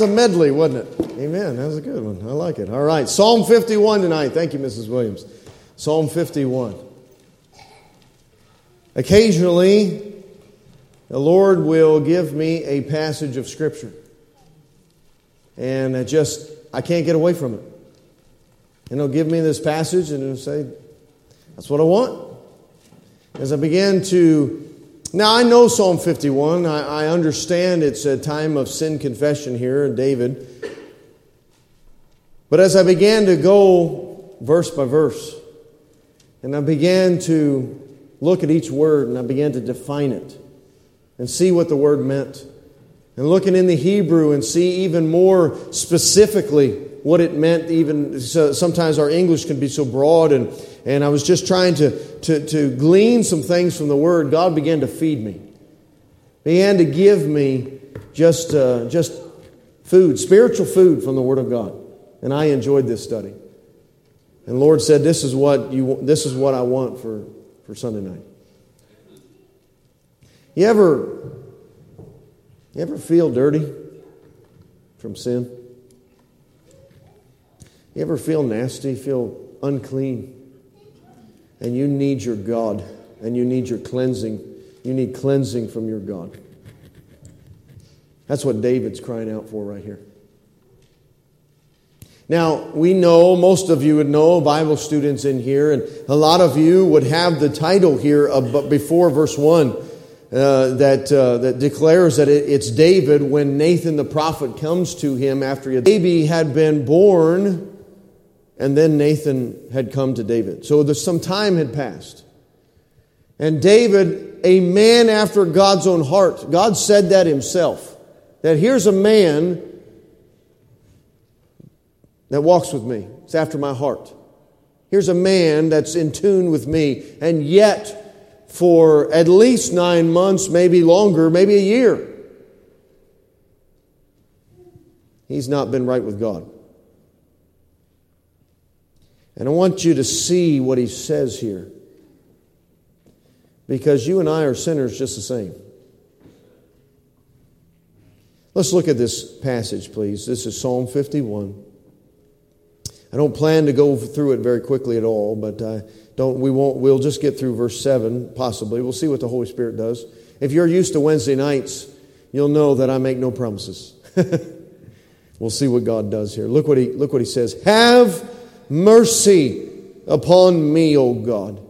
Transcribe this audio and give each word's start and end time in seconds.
was 0.00 0.08
a 0.08 0.14
medley, 0.14 0.52
wasn't 0.52 0.86
it? 0.86 1.10
Amen. 1.18 1.56
That 1.56 1.66
was 1.66 1.76
a 1.76 1.80
good 1.80 2.04
one. 2.04 2.20
I 2.22 2.32
like 2.32 2.60
it. 2.60 2.70
All 2.70 2.84
right. 2.84 3.08
Psalm 3.08 3.44
51 3.44 4.02
tonight. 4.02 4.28
Thank 4.28 4.52
you, 4.52 4.60
Mrs. 4.60 4.88
Williams. 4.88 5.24
Psalm 5.74 6.08
51. 6.08 6.76
Occasionally, 8.94 10.14
the 11.08 11.18
Lord 11.18 11.64
will 11.64 11.98
give 11.98 12.32
me 12.32 12.62
a 12.62 12.82
passage 12.82 13.36
of 13.36 13.48
Scripture. 13.48 13.90
And 15.56 15.96
I 15.96 16.04
just, 16.04 16.48
I 16.72 16.80
can't 16.80 17.04
get 17.04 17.16
away 17.16 17.34
from 17.34 17.54
it. 17.54 17.62
And 18.90 19.00
He'll 19.00 19.08
give 19.08 19.26
me 19.26 19.40
this 19.40 19.58
passage 19.58 20.12
and 20.12 20.22
He'll 20.22 20.36
say, 20.36 20.64
That's 21.56 21.68
what 21.68 21.80
I 21.80 21.84
want. 21.84 22.36
As 23.34 23.52
I 23.52 23.56
began 23.56 24.04
to 24.04 24.67
now, 25.14 25.34
I 25.34 25.42
know 25.42 25.68
Psalm 25.68 25.98
51. 25.98 26.66
I, 26.66 27.04
I, 27.04 27.06
understand 27.06 27.82
it's 27.82 28.04
a 28.04 28.18
time 28.18 28.58
of 28.58 28.68
sin 28.68 28.98
confession 28.98 29.56
here, 29.56 29.94
David. 29.94 30.46
But 32.50 32.60
as 32.60 32.76
I 32.76 32.82
began 32.82 33.24
to 33.24 33.36
go 33.36 34.36
verse 34.42 34.70
by 34.70 34.84
verse, 34.84 35.34
and 36.42 36.54
I 36.54 36.60
began 36.60 37.18
to 37.20 37.80
look 38.20 38.42
at 38.42 38.50
each 38.50 38.70
word 38.70 39.08
and 39.08 39.18
I 39.18 39.22
began 39.22 39.52
to 39.52 39.60
define 39.60 40.12
it 40.12 40.38
and 41.16 41.28
see 41.28 41.52
what 41.52 41.70
the 41.70 41.76
word 41.76 42.00
meant, 42.00 42.44
and 43.16 43.26
looking 43.26 43.56
in 43.56 43.66
the 43.66 43.76
Hebrew 43.76 44.32
and 44.32 44.44
see 44.44 44.84
even 44.84 45.10
more 45.10 45.56
specifically 45.72 46.72
what 47.02 47.20
it 47.22 47.32
meant, 47.32 47.70
even 47.70 48.20
so 48.20 48.52
sometimes 48.52 48.98
our 48.98 49.08
English 49.08 49.46
can 49.46 49.58
be 49.58 49.68
so 49.68 49.86
broad 49.86 50.32
and 50.32 50.52
and 50.84 51.04
I 51.04 51.08
was 51.08 51.22
just 51.22 51.46
trying 51.46 51.74
to, 51.76 52.20
to, 52.20 52.46
to 52.46 52.76
glean 52.76 53.24
some 53.24 53.42
things 53.42 53.76
from 53.76 53.88
the 53.88 53.96
Word, 53.96 54.30
God 54.30 54.54
began 54.54 54.80
to 54.80 54.86
feed 54.86 55.22
me. 55.22 55.40
Began 56.44 56.78
to 56.78 56.84
give 56.84 57.26
me 57.26 57.80
just, 58.12 58.54
uh, 58.54 58.88
just 58.88 59.12
food, 59.84 60.18
spiritual 60.18 60.66
food 60.66 61.02
from 61.02 61.16
the 61.16 61.22
Word 61.22 61.38
of 61.38 61.50
God. 61.50 61.74
And 62.22 62.32
I 62.32 62.46
enjoyed 62.46 62.86
this 62.86 63.02
study. 63.02 63.34
And 64.46 64.58
Lord 64.58 64.80
said, 64.80 65.02
This 65.02 65.24
is 65.24 65.34
what, 65.34 65.72
you, 65.72 65.98
this 66.02 66.24
is 66.24 66.34
what 66.34 66.54
I 66.54 66.62
want 66.62 67.00
for, 67.00 67.24
for 67.66 67.74
Sunday 67.74 68.00
night. 68.00 68.22
You 70.54 70.66
ever, 70.66 71.32
you 72.74 72.82
ever 72.82 72.98
feel 72.98 73.30
dirty 73.30 73.70
from 74.98 75.14
sin? 75.16 75.50
You 77.94 78.02
ever 78.02 78.16
feel 78.16 78.42
nasty, 78.42 78.94
feel 78.94 79.38
unclean? 79.62 80.37
And 81.60 81.76
you 81.76 81.88
need 81.88 82.22
your 82.22 82.36
God 82.36 82.84
and 83.20 83.36
you 83.36 83.44
need 83.44 83.68
your 83.68 83.78
cleansing. 83.78 84.40
You 84.84 84.94
need 84.94 85.14
cleansing 85.14 85.68
from 85.68 85.88
your 85.88 86.00
God. 86.00 86.38
That's 88.26 88.44
what 88.44 88.60
David's 88.60 89.00
crying 89.00 89.30
out 89.30 89.48
for 89.48 89.64
right 89.64 89.82
here. 89.82 90.00
Now, 92.28 92.66
we 92.74 92.92
know, 92.92 93.36
most 93.36 93.70
of 93.70 93.82
you 93.82 93.96
would 93.96 94.08
know, 94.08 94.42
Bible 94.42 94.76
students 94.76 95.24
in 95.24 95.40
here, 95.40 95.72
and 95.72 95.82
a 96.08 96.14
lot 96.14 96.42
of 96.42 96.58
you 96.58 96.84
would 96.84 97.04
have 97.04 97.40
the 97.40 97.48
title 97.48 97.96
here 97.96 98.28
before 98.68 99.08
verse 99.08 99.38
1 99.38 99.70
uh, 99.70 100.74
that, 100.74 101.10
uh, 101.10 101.38
that 101.38 101.58
declares 101.58 102.18
that 102.18 102.28
it, 102.28 102.46
it's 102.50 102.70
David 102.70 103.22
when 103.22 103.56
Nathan 103.56 103.96
the 103.96 104.04
prophet 104.04 104.58
comes 104.58 104.94
to 104.96 105.14
him 105.14 105.42
after 105.42 105.72
a 105.72 105.80
baby 105.80 106.26
had 106.26 106.54
been 106.54 106.84
born 106.84 107.77
and 108.58 108.76
then 108.76 108.98
Nathan 108.98 109.70
had 109.72 109.92
come 109.92 110.14
to 110.14 110.24
David. 110.24 110.64
So 110.64 110.92
some 110.92 111.20
time 111.20 111.56
had 111.56 111.72
passed. 111.72 112.24
And 113.38 113.62
David, 113.62 114.40
a 114.42 114.60
man 114.60 115.08
after 115.08 115.44
God's 115.44 115.86
own 115.86 116.04
heart, 116.04 116.50
God 116.50 116.76
said 116.76 117.10
that 117.10 117.26
himself. 117.26 117.96
That 118.42 118.58
here's 118.58 118.86
a 118.86 118.92
man 118.92 119.62
that 122.30 122.42
walks 122.42 122.72
with 122.72 122.82
me. 122.82 123.06
It's 123.24 123.34
after 123.34 123.58
my 123.58 123.74
heart. 123.74 124.12
Here's 124.90 125.08
a 125.08 125.14
man 125.14 125.68
that's 125.68 125.94
in 125.94 126.12
tune 126.12 126.50
with 126.50 126.66
me. 126.66 127.04
And 127.20 127.44
yet, 127.44 128.48
for 128.48 129.12
at 129.12 129.28
least 129.28 129.72
nine 129.72 130.12
months, 130.12 130.48
maybe 130.48 130.82
longer, 130.82 131.30
maybe 131.30 131.54
a 131.54 131.60
year, 131.60 132.08
he's 135.28 135.48
not 135.48 135.70
been 135.70 135.86
right 135.86 136.02
with 136.02 136.18
God. 136.18 136.50
And 139.38 139.48
I 139.48 139.52
want 139.52 139.84
you 139.84 139.94
to 139.94 140.04
see 140.04 140.58
what 140.58 140.78
he 140.78 140.88
says 140.88 141.38
here. 141.38 141.70
Because 143.68 144.06
you 144.06 144.18
and 144.18 144.28
I 144.28 144.42
are 144.42 144.54
sinners 144.54 144.98
just 144.98 145.14
the 145.14 145.22
same. 145.22 145.54
Let's 148.52 148.72
look 148.72 148.88
at 148.88 148.98
this 148.98 149.38
passage, 149.38 149.92
please. 149.92 150.26
This 150.26 150.44
is 150.44 150.60
Psalm 150.60 150.88
51. 150.88 151.64
I 153.12 153.16
don't 153.16 153.34
plan 153.34 153.66
to 153.66 153.72
go 153.72 153.96
through 153.96 154.32
it 154.32 154.38
very 154.38 154.60
quickly 154.60 154.98
at 154.98 155.04
all, 155.04 155.36
but 155.36 155.62
uh, 155.62 155.80
don't, 156.16 156.40
we 156.40 156.50
won't, 156.50 156.78
we'll 156.78 156.98
just 156.98 157.22
get 157.22 157.38
through 157.38 157.54
verse 157.54 157.80
7, 157.80 158.32
possibly. 158.34 158.82
We'll 158.82 158.92
see 158.92 159.06
what 159.06 159.20
the 159.20 159.28
Holy 159.28 159.46
Spirit 159.46 159.76
does. 159.76 160.04
If 160.40 160.50
you're 160.50 160.66
used 160.66 160.94
to 160.94 161.00
Wednesday 161.00 161.36
nights, 161.36 161.86
you'll 162.32 162.48
know 162.48 162.74
that 162.76 162.90
I 162.90 162.98
make 162.98 163.18
no 163.18 163.30
promises. 163.30 163.94
we'll 165.38 165.50
see 165.50 165.68
what 165.68 165.84
God 165.84 166.10
does 166.10 166.34
here. 166.34 166.48
Look 166.48 166.66
what 166.66 166.76
he, 166.76 166.90
look 166.90 167.12
what 167.12 167.22
he 167.22 167.26
says. 167.26 167.62
Have 167.62 168.37
mercy 168.68 169.70
upon 170.06 170.72
me, 170.72 170.96
O 170.96 171.14
God. 171.14 171.60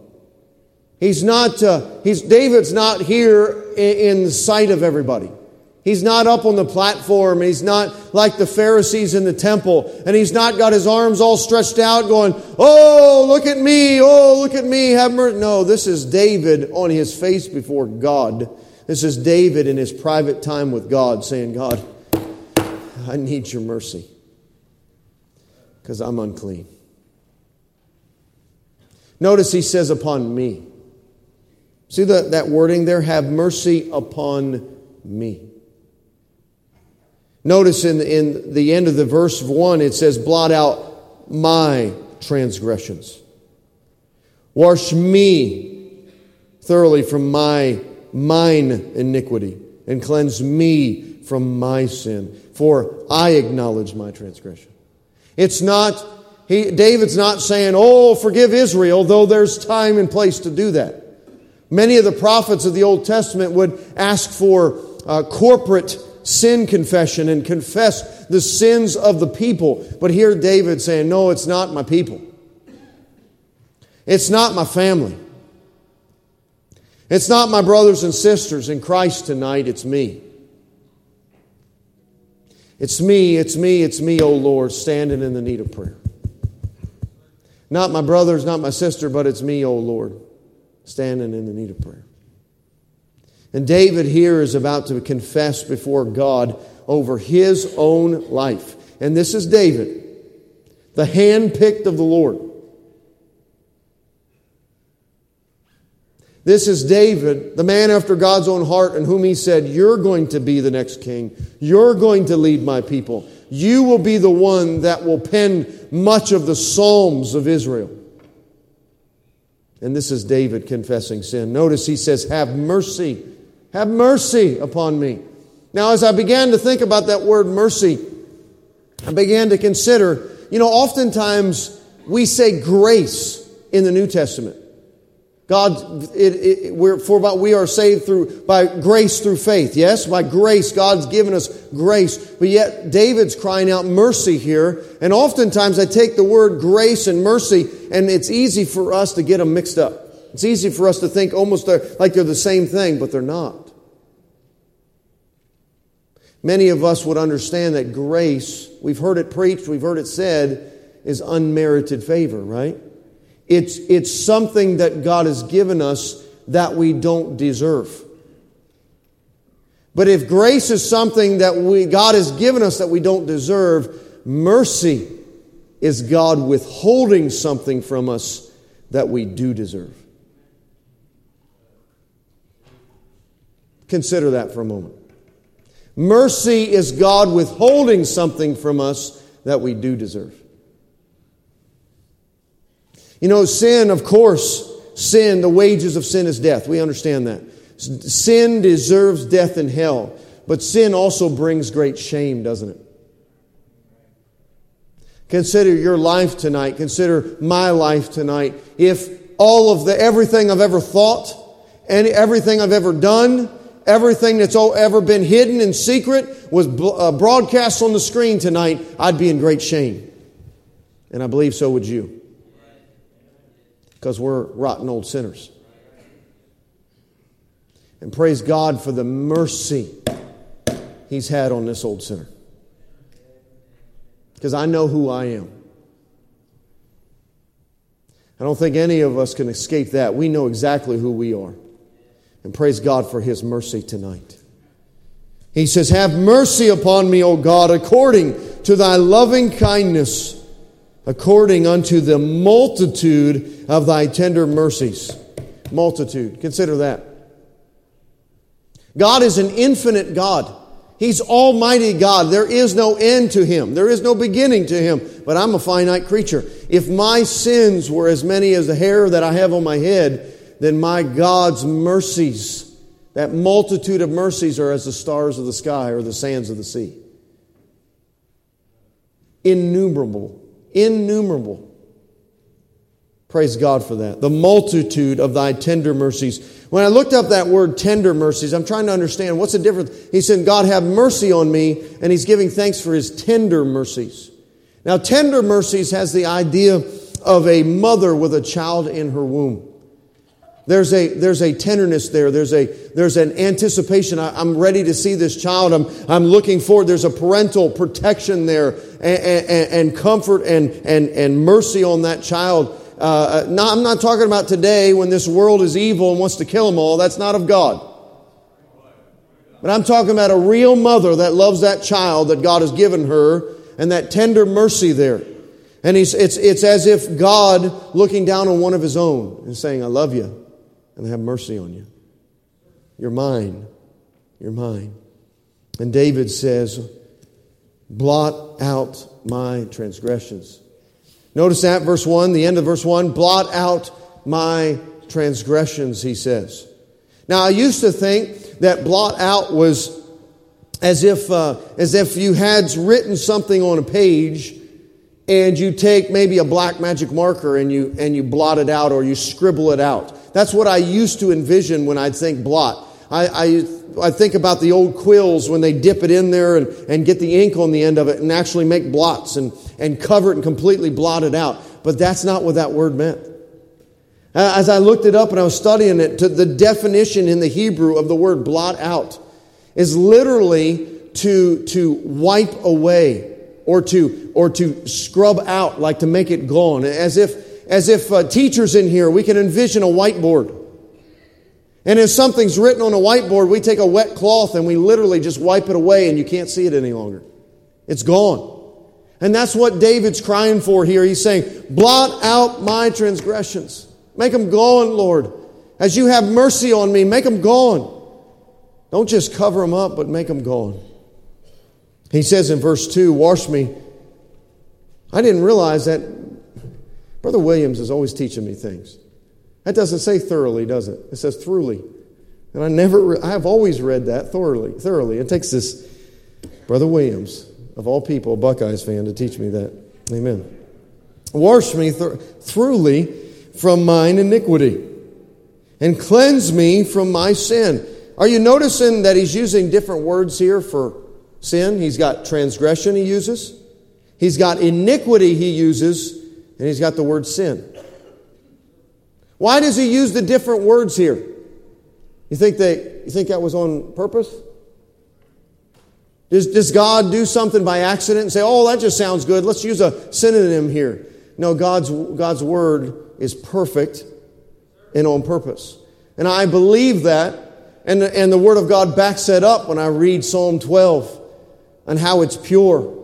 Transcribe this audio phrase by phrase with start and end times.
[0.99, 5.31] He's not, uh, he's, David's not here in, in sight of everybody.
[5.83, 7.41] He's not up on the platform.
[7.41, 10.03] He's not like the Pharisees in the temple.
[10.05, 14.01] And he's not got his arms all stretched out going, Oh, look at me.
[14.01, 14.91] Oh, look at me.
[14.91, 15.37] Have mercy.
[15.37, 18.49] No, this is David on his face before God.
[18.87, 21.83] This is David in his private time with God saying, God,
[23.07, 24.05] I need your mercy
[25.81, 26.67] because I'm unclean.
[29.19, 30.65] Notice he says, upon me.
[31.89, 33.01] See the, that wording there?
[33.01, 35.49] Have mercy upon me.
[37.43, 43.19] Notice in, in the end of the verse 1, it says, blot out my transgressions.
[44.53, 46.03] Wash me
[46.61, 47.79] thoroughly from my
[48.11, 49.57] mine iniquity
[49.87, 54.71] and cleanse me from my sin, for I acknowledge my transgression.
[55.37, 56.03] It's not
[56.49, 61.05] he, David's not saying, Oh, forgive Israel, though there's time and place to do that.
[61.69, 67.29] Many of the prophets of the Old Testament would ask for uh, corporate sin confession
[67.29, 69.87] and confess the sins of the people.
[70.01, 72.19] But here David saying, No, it's not my people.
[74.07, 75.15] It's not my family.
[77.11, 80.23] It's not my brothers and sisters in Christ tonight, it's me.
[82.79, 85.95] It's me, it's me, it's me, O Lord, standing in the need of prayer.
[87.69, 90.19] Not my brothers, not my sister, but it's me, O Lord,
[90.85, 92.05] standing in the need of prayer.
[93.53, 98.75] And David here is about to confess before God over his own life.
[99.01, 100.03] And this is David,
[100.95, 102.49] the handpicked of the Lord.
[106.45, 110.29] This is David, the man after God's own heart, and whom he said, You're going
[110.29, 111.35] to be the next king.
[111.59, 113.29] You're going to lead my people.
[113.49, 117.89] You will be the one that will pen much of the Psalms of Israel.
[119.81, 121.53] And this is David confessing sin.
[121.53, 123.23] Notice he says, Have mercy,
[123.73, 125.19] have mercy upon me.
[125.71, 127.99] Now, as I began to think about that word mercy,
[129.07, 134.57] I began to consider, you know, oftentimes we say grace in the New Testament.
[135.49, 139.75] God, it, it, we're, for about we are saved through by grace through faith.
[139.75, 142.17] Yes, by grace, God's given us grace.
[142.17, 144.85] But yet, David's crying out mercy here.
[145.01, 149.23] And oftentimes, I take the word grace and mercy, and it's easy for us to
[149.23, 149.93] get them mixed up.
[150.33, 153.71] It's easy for us to think almost like they're the same thing, but they're not.
[156.43, 160.71] Many of us would understand that grace, we've heard it preached, we've heard it said,
[161.03, 162.77] is unmerited favor, right?
[163.49, 167.89] It's, it's something that God has given us that we don't deserve.
[169.95, 174.23] But if grace is something that we, God has given us that we don't deserve,
[174.23, 175.09] mercy
[175.81, 178.51] is God withholding something from us
[178.91, 179.95] that we do deserve.
[183.87, 184.93] Consider that for a moment.
[185.95, 190.38] Mercy is God withholding something from us that we do deserve.
[193.19, 196.67] You know, sin, of course, sin, the wages of sin is death.
[196.67, 197.43] We understand that.
[197.77, 200.17] Sin deserves death in hell,
[200.47, 202.85] but sin also brings great shame, doesn't it?
[205.29, 206.77] Consider your life tonight.
[206.77, 208.55] Consider my life tonight.
[208.77, 209.07] If
[209.37, 211.33] all of the everything I've ever thought
[211.87, 213.49] and everything I've ever done,
[213.85, 219.17] everything that's ever been hidden in secret was uh, broadcast on the screen tonight, I'd
[219.17, 220.11] be in great shame.
[221.11, 222.18] And I believe so would you
[223.99, 225.51] because we're rotten old sinners.
[228.01, 229.93] And praise God for the mercy
[231.09, 232.27] He's had on this old sinner.
[234.35, 235.51] Because I know who I am.
[238.39, 240.13] I don't think any of us can escape that.
[240.13, 241.53] We know exactly who we are.
[242.43, 244.37] And praise God for His mercy tonight.
[245.51, 250.38] He says, Have mercy upon me, O God, according to thy loving kindness
[251.09, 255.11] according unto the multitude of thy tender mercies.
[255.71, 256.39] Multitude.
[256.39, 257.03] Consider that.
[258.95, 260.55] God is an infinite God.
[260.99, 262.31] He's Almighty God.
[262.31, 263.73] There is no end to Him.
[263.73, 265.01] There is no beginning to Him.
[265.25, 266.43] But I'm a finite creature.
[266.69, 270.57] If my sins were as many as the hair that I have on my head,
[270.59, 272.71] then my God's mercies,
[273.15, 276.57] that multitude of mercies, are as the stars of the sky or the sands of
[276.57, 276.95] the sea.
[279.43, 281.65] Innumerable innumerable.
[283.29, 284.21] Praise God for that.
[284.21, 286.65] The multitude of thy tender mercies.
[286.71, 289.91] When I looked up that word tender mercies, I'm trying to understand what's the difference.
[290.11, 294.31] He said, God have mercy on me, and he's giving thanks for his tender mercies.
[294.83, 296.81] Now, tender mercies has the idea
[297.23, 299.68] of a mother with a child in her womb.
[300.69, 302.29] There's a, there's a tenderness there.
[302.29, 304.19] There's, a, there's an anticipation.
[304.19, 305.73] I, am ready to see this child.
[305.73, 306.85] I'm, I'm looking forward.
[306.85, 312.21] There's a parental protection there and, and, and comfort and, and, and mercy on that
[312.21, 312.79] child.
[312.99, 316.45] Uh, not, I'm not talking about today when this world is evil and wants to
[316.45, 316.97] kill them all.
[316.97, 317.85] That's not of God.
[319.61, 323.07] But I'm talking about a real mother that loves that child that God has given
[323.07, 325.23] her and that tender mercy there.
[325.83, 329.57] And he's, it's, it's as if God looking down on one of his own and
[329.57, 330.38] saying, I love you
[330.99, 331.87] and have mercy on you.
[332.97, 333.65] You're mine.
[334.39, 334.93] You're mine.
[335.79, 336.89] And David says,
[337.89, 340.59] blot out my transgressions.
[341.33, 346.67] Notice that, verse 1, the end of verse 1, blot out my transgressions, he says.
[347.29, 349.97] Now, I used to think that blot out was
[350.81, 354.53] as if, uh, as if you had written something on a page
[355.29, 358.91] and you take maybe a black magic marker and you, and you blot it out
[358.91, 360.18] or you scribble it out.
[360.33, 362.87] That's what I used to envision when I'd think blot.
[363.11, 366.67] I, I, I think about the old quills when they dip it in there and,
[366.89, 369.99] and get the ink on the end of it and actually make blots and, and
[369.99, 371.61] cover it and completely blot it out.
[371.83, 373.19] But that's not what that word meant.
[374.35, 377.97] As I looked it up and I was studying it, the definition in the Hebrew
[377.97, 379.19] of the word blot out
[379.75, 386.29] is literally to, to wipe away or to, or to scrub out, like to make
[386.29, 390.55] it gone, as if as if uh, teachers in here, we can envision a whiteboard.
[391.85, 395.19] And if something's written on a whiteboard, we take a wet cloth and we literally
[395.19, 397.23] just wipe it away and you can't see it any longer.
[397.87, 398.57] It's gone.
[399.21, 401.03] And that's what David's crying for here.
[401.03, 403.87] He's saying, blot out my transgressions.
[404.17, 405.31] Make them gone, Lord.
[405.77, 407.95] As you have mercy on me, make them gone.
[408.91, 410.83] Don't just cover them up, but make them gone.
[412.11, 413.75] He says in verse 2, wash me.
[415.13, 416.01] I didn't realize that
[417.21, 418.97] Brother Williams is always teaching me things.
[419.63, 420.99] That doesn't say thoroughly, does it?
[421.11, 421.83] It says throughly.
[422.53, 425.17] And I never, I've always read that thoroughly, thoroughly.
[425.17, 425.85] It takes this,
[426.67, 429.71] Brother Williams, of all people, a Buckeyes fan, to teach me that.
[430.11, 430.57] Amen.
[431.33, 433.05] Wash me th- thoroughly
[433.57, 434.83] from mine iniquity
[435.79, 437.85] and cleanse me from my sin.
[438.17, 441.03] Are you noticing that he's using different words here for
[441.39, 441.79] sin?
[441.79, 443.61] He's got transgression, he uses,
[444.17, 446.18] he's got iniquity, he uses,
[446.59, 447.75] and he's got the word sin.
[449.37, 451.25] Why does he use the different words here?
[452.29, 454.31] You think, they, you think that was on purpose?
[456.29, 459.63] Does, does God do something by accident and say, oh, that just sounds good, let's
[459.63, 461.07] use a synonym here?
[461.37, 464.03] No, God's, God's word is perfect
[464.93, 465.77] and on purpose.
[466.17, 469.87] And I believe that, and and the word of God backs that up when I
[469.87, 471.21] read Psalm 12
[471.87, 472.98] and how it's pure.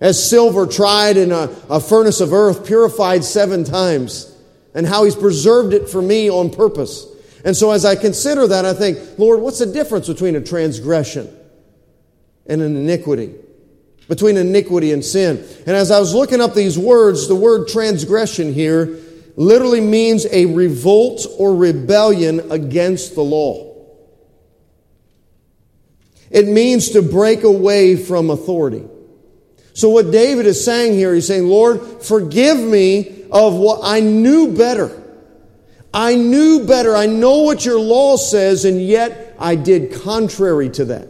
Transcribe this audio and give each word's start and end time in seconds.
As 0.00 0.28
silver 0.28 0.66
tried 0.66 1.16
in 1.16 1.32
a, 1.32 1.50
a 1.70 1.80
furnace 1.80 2.20
of 2.20 2.32
earth, 2.32 2.66
purified 2.66 3.24
seven 3.24 3.64
times, 3.64 4.32
and 4.74 4.86
how 4.86 5.04
he's 5.04 5.16
preserved 5.16 5.72
it 5.72 5.88
for 5.88 6.02
me 6.02 6.30
on 6.30 6.50
purpose. 6.50 7.06
And 7.44 7.56
so 7.56 7.70
as 7.70 7.84
I 7.84 7.96
consider 7.96 8.46
that, 8.48 8.64
I 8.64 8.74
think, 8.74 8.98
Lord, 9.18 9.40
what's 9.40 9.60
the 9.60 9.66
difference 9.66 10.08
between 10.08 10.36
a 10.36 10.40
transgression 10.40 11.34
and 12.46 12.60
an 12.60 12.76
iniquity? 12.76 13.34
Between 14.08 14.36
iniquity 14.36 14.92
and 14.92 15.04
sin. 15.04 15.38
And 15.66 15.70
as 15.76 15.90
I 15.90 15.98
was 15.98 16.14
looking 16.14 16.40
up 16.40 16.54
these 16.54 16.78
words, 16.78 17.26
the 17.26 17.34
word 17.34 17.68
transgression 17.68 18.52
here 18.52 18.98
literally 19.36 19.80
means 19.80 20.26
a 20.30 20.46
revolt 20.46 21.26
or 21.38 21.54
rebellion 21.54 22.52
against 22.52 23.14
the 23.14 23.22
law. 23.22 23.74
It 26.30 26.48
means 26.48 26.90
to 26.90 27.02
break 27.02 27.44
away 27.44 27.96
from 27.96 28.30
authority. 28.30 28.84
So, 29.76 29.90
what 29.90 30.10
David 30.10 30.46
is 30.46 30.64
saying 30.64 30.94
here, 30.94 31.12
he's 31.12 31.26
saying, 31.26 31.46
Lord, 31.46 32.02
forgive 32.02 32.58
me 32.58 33.26
of 33.30 33.56
what 33.56 33.80
I 33.82 34.00
knew 34.00 34.56
better. 34.56 35.02
I 35.92 36.14
knew 36.14 36.66
better. 36.66 36.96
I 36.96 37.04
know 37.04 37.40
what 37.40 37.62
your 37.66 37.78
law 37.78 38.16
says, 38.16 38.64
and 38.64 38.80
yet 38.80 39.36
I 39.38 39.54
did 39.54 39.92
contrary 40.00 40.70
to 40.70 40.86
that. 40.86 41.08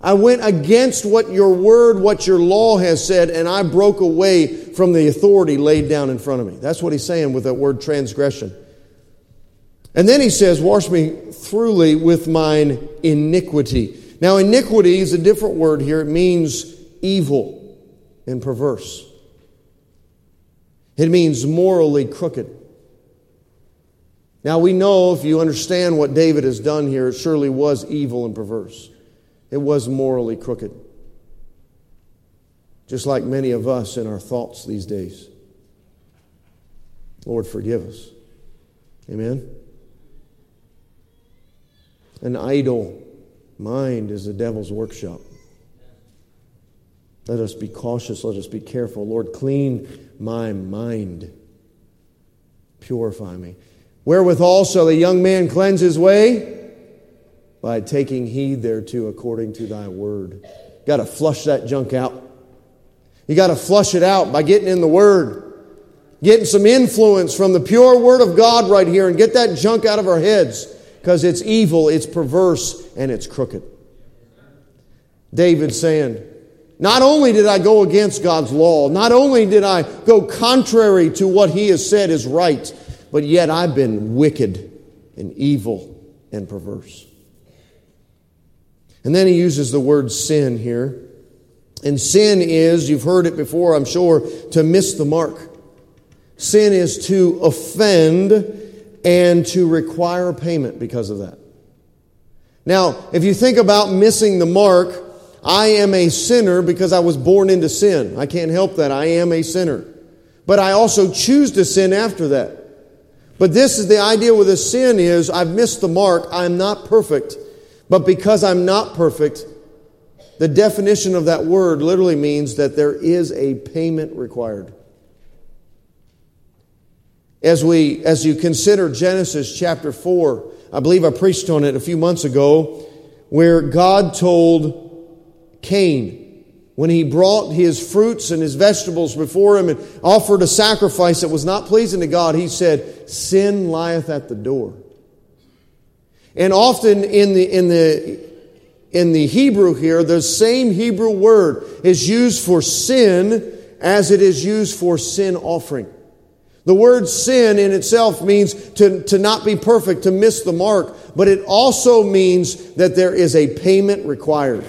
I 0.00 0.12
went 0.12 0.44
against 0.44 1.04
what 1.04 1.32
your 1.32 1.52
word, 1.52 1.98
what 1.98 2.28
your 2.28 2.38
law 2.38 2.78
has 2.78 3.04
said, 3.04 3.28
and 3.28 3.48
I 3.48 3.64
broke 3.64 3.98
away 3.98 4.46
from 4.46 4.92
the 4.92 5.08
authority 5.08 5.58
laid 5.58 5.88
down 5.88 6.10
in 6.10 6.20
front 6.20 6.42
of 6.42 6.46
me. 6.46 6.58
That's 6.58 6.80
what 6.80 6.92
he's 6.92 7.04
saying 7.04 7.32
with 7.32 7.42
that 7.42 7.54
word 7.54 7.80
transgression. 7.80 8.54
And 9.96 10.08
then 10.08 10.20
he 10.20 10.30
says, 10.30 10.60
Wash 10.60 10.88
me 10.88 11.08
thoroughly 11.32 11.96
with 11.96 12.28
mine 12.28 12.88
iniquity. 13.02 14.00
Now, 14.20 14.36
iniquity 14.36 15.00
is 15.00 15.12
a 15.12 15.18
different 15.18 15.56
word 15.56 15.80
here. 15.80 16.02
It 16.02 16.06
means 16.06 16.81
evil 17.02 17.76
and 18.26 18.40
perverse, 18.40 19.04
it 20.96 21.10
means 21.10 21.44
morally 21.44 22.06
crooked. 22.06 22.58
Now, 24.44 24.58
we 24.58 24.72
know 24.72 25.14
if 25.14 25.24
you 25.24 25.40
understand 25.40 25.98
what 25.98 26.14
David 26.14 26.44
has 26.44 26.58
done 26.58 26.88
here, 26.88 27.08
it 27.08 27.14
surely 27.14 27.48
was 27.48 27.84
evil 27.86 28.26
and 28.26 28.34
perverse. 28.34 28.90
It 29.50 29.58
was 29.58 29.88
morally 29.88 30.36
crooked. 30.36 30.72
Just 32.88 33.06
like 33.06 33.22
many 33.22 33.52
of 33.52 33.68
us 33.68 33.96
in 33.96 34.06
our 34.06 34.18
thoughts 34.18 34.64
these 34.64 34.84
days. 34.84 35.28
Lord, 37.24 37.46
forgive 37.46 37.86
us. 37.86 38.08
Amen. 39.08 39.48
An 42.20 42.36
idle 42.36 43.00
mind 43.58 44.10
is 44.10 44.24
the 44.24 44.32
devil's 44.32 44.72
workshop. 44.72 45.20
Let 47.26 47.38
us 47.38 47.54
be 47.54 47.68
cautious. 47.68 48.24
Let 48.24 48.36
us 48.36 48.46
be 48.46 48.60
careful. 48.60 49.06
Lord, 49.06 49.32
clean 49.32 50.10
my 50.18 50.52
mind. 50.52 51.32
Purify 52.80 53.36
me. 53.36 53.56
Wherewithal 54.04 54.64
shall 54.64 54.88
a 54.88 54.92
young 54.92 55.22
man 55.22 55.48
cleanse 55.48 55.80
his 55.80 55.98
way? 55.98 56.62
by 57.62 57.80
taking 57.80 58.26
heed 58.26 58.60
thereto 58.60 59.06
according 59.06 59.54
to 59.54 59.66
thy 59.66 59.86
word. 59.88 60.44
Got 60.84 60.96
to 60.96 61.06
flush 61.06 61.44
that 61.44 61.66
junk 61.66 61.92
out. 61.94 62.30
You 63.28 63.36
got 63.36 63.46
to 63.46 63.56
flush 63.56 63.94
it 63.94 64.02
out 64.02 64.32
by 64.32 64.42
getting 64.42 64.66
in 64.68 64.80
the 64.80 64.88
word, 64.88 65.64
getting 66.22 66.44
some 66.44 66.66
influence 66.66 67.34
from 67.34 67.52
the 67.52 67.60
pure 67.60 68.00
word 68.00 68.20
of 68.20 68.36
God 68.36 68.68
right 68.68 68.86
here 68.86 69.08
and 69.08 69.16
get 69.16 69.34
that 69.34 69.56
junk 69.56 69.84
out 69.84 70.00
of 70.00 70.08
our 70.08 70.18
heads 70.18 70.66
because 71.00 71.22
it's 71.22 71.40
evil, 71.42 71.88
it's 71.88 72.04
perverse, 72.04 72.84
and 72.96 73.12
it's 73.12 73.28
crooked. 73.28 73.62
David 75.32 75.72
saying, 75.72 76.20
not 76.82 77.00
only 77.00 77.30
did 77.32 77.46
I 77.46 77.60
go 77.60 77.84
against 77.84 78.24
God's 78.24 78.50
law, 78.50 78.88
not 78.88 79.12
only 79.12 79.46
did 79.46 79.62
I 79.62 79.82
go 79.82 80.22
contrary 80.22 81.10
to 81.10 81.28
what 81.28 81.50
he 81.50 81.68
has 81.68 81.88
said 81.88 82.10
is 82.10 82.26
right, 82.26 82.74
but 83.12 83.22
yet 83.22 83.50
I've 83.50 83.76
been 83.76 84.16
wicked 84.16 84.80
and 85.16 85.32
evil 85.34 85.96
and 86.32 86.48
perverse. 86.48 87.06
And 89.04 89.14
then 89.14 89.28
he 89.28 89.34
uses 89.34 89.70
the 89.70 89.78
word 89.78 90.10
sin 90.10 90.58
here. 90.58 91.08
And 91.84 92.00
sin 92.00 92.42
is, 92.42 92.90
you've 92.90 93.04
heard 93.04 93.26
it 93.26 93.36
before, 93.36 93.76
I'm 93.76 93.84
sure, 93.84 94.28
to 94.50 94.64
miss 94.64 94.94
the 94.94 95.04
mark. 95.04 95.56
Sin 96.36 96.72
is 96.72 97.06
to 97.06 97.38
offend 97.44 98.32
and 99.04 99.46
to 99.46 99.68
require 99.68 100.32
payment 100.32 100.80
because 100.80 101.10
of 101.10 101.18
that. 101.18 101.38
Now, 102.66 103.08
if 103.12 103.22
you 103.22 103.34
think 103.34 103.58
about 103.58 103.92
missing 103.92 104.40
the 104.40 104.46
mark, 104.46 105.11
I 105.44 105.66
am 105.66 105.92
a 105.94 106.08
sinner 106.08 106.62
because 106.62 106.92
I 106.92 107.00
was 107.00 107.16
born 107.16 107.50
into 107.50 107.68
sin. 107.68 108.18
I 108.18 108.26
can't 108.26 108.50
help 108.50 108.76
that. 108.76 108.92
I 108.92 109.06
am 109.06 109.32
a 109.32 109.42
sinner. 109.42 109.84
But 110.46 110.58
I 110.58 110.72
also 110.72 111.12
choose 111.12 111.52
to 111.52 111.64
sin 111.64 111.92
after 111.92 112.28
that. 112.28 112.58
But 113.38 113.52
this 113.52 113.78
is 113.78 113.88
the 113.88 113.98
idea 113.98 114.34
with 114.34 114.48
a 114.48 114.56
sin 114.56 115.00
is 115.00 115.28
I've 115.30 115.50
missed 115.50 115.80
the 115.80 115.88
mark. 115.88 116.26
I'm 116.30 116.58
not 116.58 116.86
perfect. 116.86 117.36
But 117.88 118.06
because 118.06 118.44
I'm 118.44 118.64
not 118.64 118.94
perfect, 118.94 119.44
the 120.38 120.48
definition 120.48 121.14
of 121.14 121.24
that 121.24 121.44
word 121.44 121.82
literally 121.82 122.16
means 122.16 122.56
that 122.56 122.76
there 122.76 122.92
is 122.92 123.32
a 123.32 123.56
payment 123.56 124.16
required. 124.16 124.72
As 127.42 127.64
we 127.64 128.04
as 128.04 128.24
you 128.24 128.36
consider 128.36 128.90
Genesis 128.92 129.58
chapter 129.58 129.92
4, 129.92 130.52
I 130.72 130.80
believe 130.80 131.04
I 131.04 131.10
preached 131.10 131.50
on 131.50 131.64
it 131.64 131.74
a 131.74 131.80
few 131.80 131.96
months 131.96 132.24
ago, 132.24 132.86
where 133.28 133.60
God 133.60 134.14
told 134.14 134.91
Cain 135.62 136.22
when 136.74 136.90
he 136.90 137.04
brought 137.04 137.50
his 137.50 137.92
fruits 137.92 138.30
and 138.30 138.40
his 138.40 138.54
vegetables 138.54 139.14
before 139.14 139.58
him 139.58 139.68
and 139.68 139.78
offered 140.02 140.42
a 140.42 140.46
sacrifice 140.46 141.20
that 141.20 141.28
was 141.28 141.44
not 141.44 141.66
pleasing 141.66 142.00
to 142.00 142.06
God, 142.06 142.34
he 142.34 142.48
said, 142.48 143.08
Sin 143.10 143.70
lieth 143.70 144.08
at 144.08 144.28
the 144.28 144.34
door. 144.34 144.74
And 146.34 146.52
often 146.52 147.04
in 147.04 147.34
the, 147.34 147.44
in 147.44 147.68
the, 147.68 148.30
in 148.90 149.12
the 149.12 149.26
Hebrew 149.26 149.74
here, 149.74 150.02
the 150.02 150.22
same 150.22 150.72
Hebrew 150.72 151.10
word 151.10 151.66
is 151.84 152.08
used 152.08 152.44
for 152.44 152.62
sin 152.62 153.58
as 153.80 154.10
it 154.10 154.22
is 154.22 154.42
used 154.42 154.78
for 154.78 154.96
sin 154.96 155.36
offering. 155.36 155.92
The 156.64 156.74
word 156.74 157.06
sin 157.08 157.58
in 157.58 157.72
itself 157.72 158.22
means 158.22 158.54
to, 158.54 159.02
to 159.04 159.18
not 159.18 159.44
be 159.44 159.56
perfect, 159.56 160.04
to 160.04 160.10
miss 160.10 160.42
the 160.42 160.52
mark, 160.52 160.96
but 161.14 161.28
it 161.28 161.44
also 161.46 162.02
means 162.02 162.74
that 162.74 162.96
there 162.96 163.14
is 163.14 163.36
a 163.36 163.58
payment 163.58 164.06
required. 164.06 164.64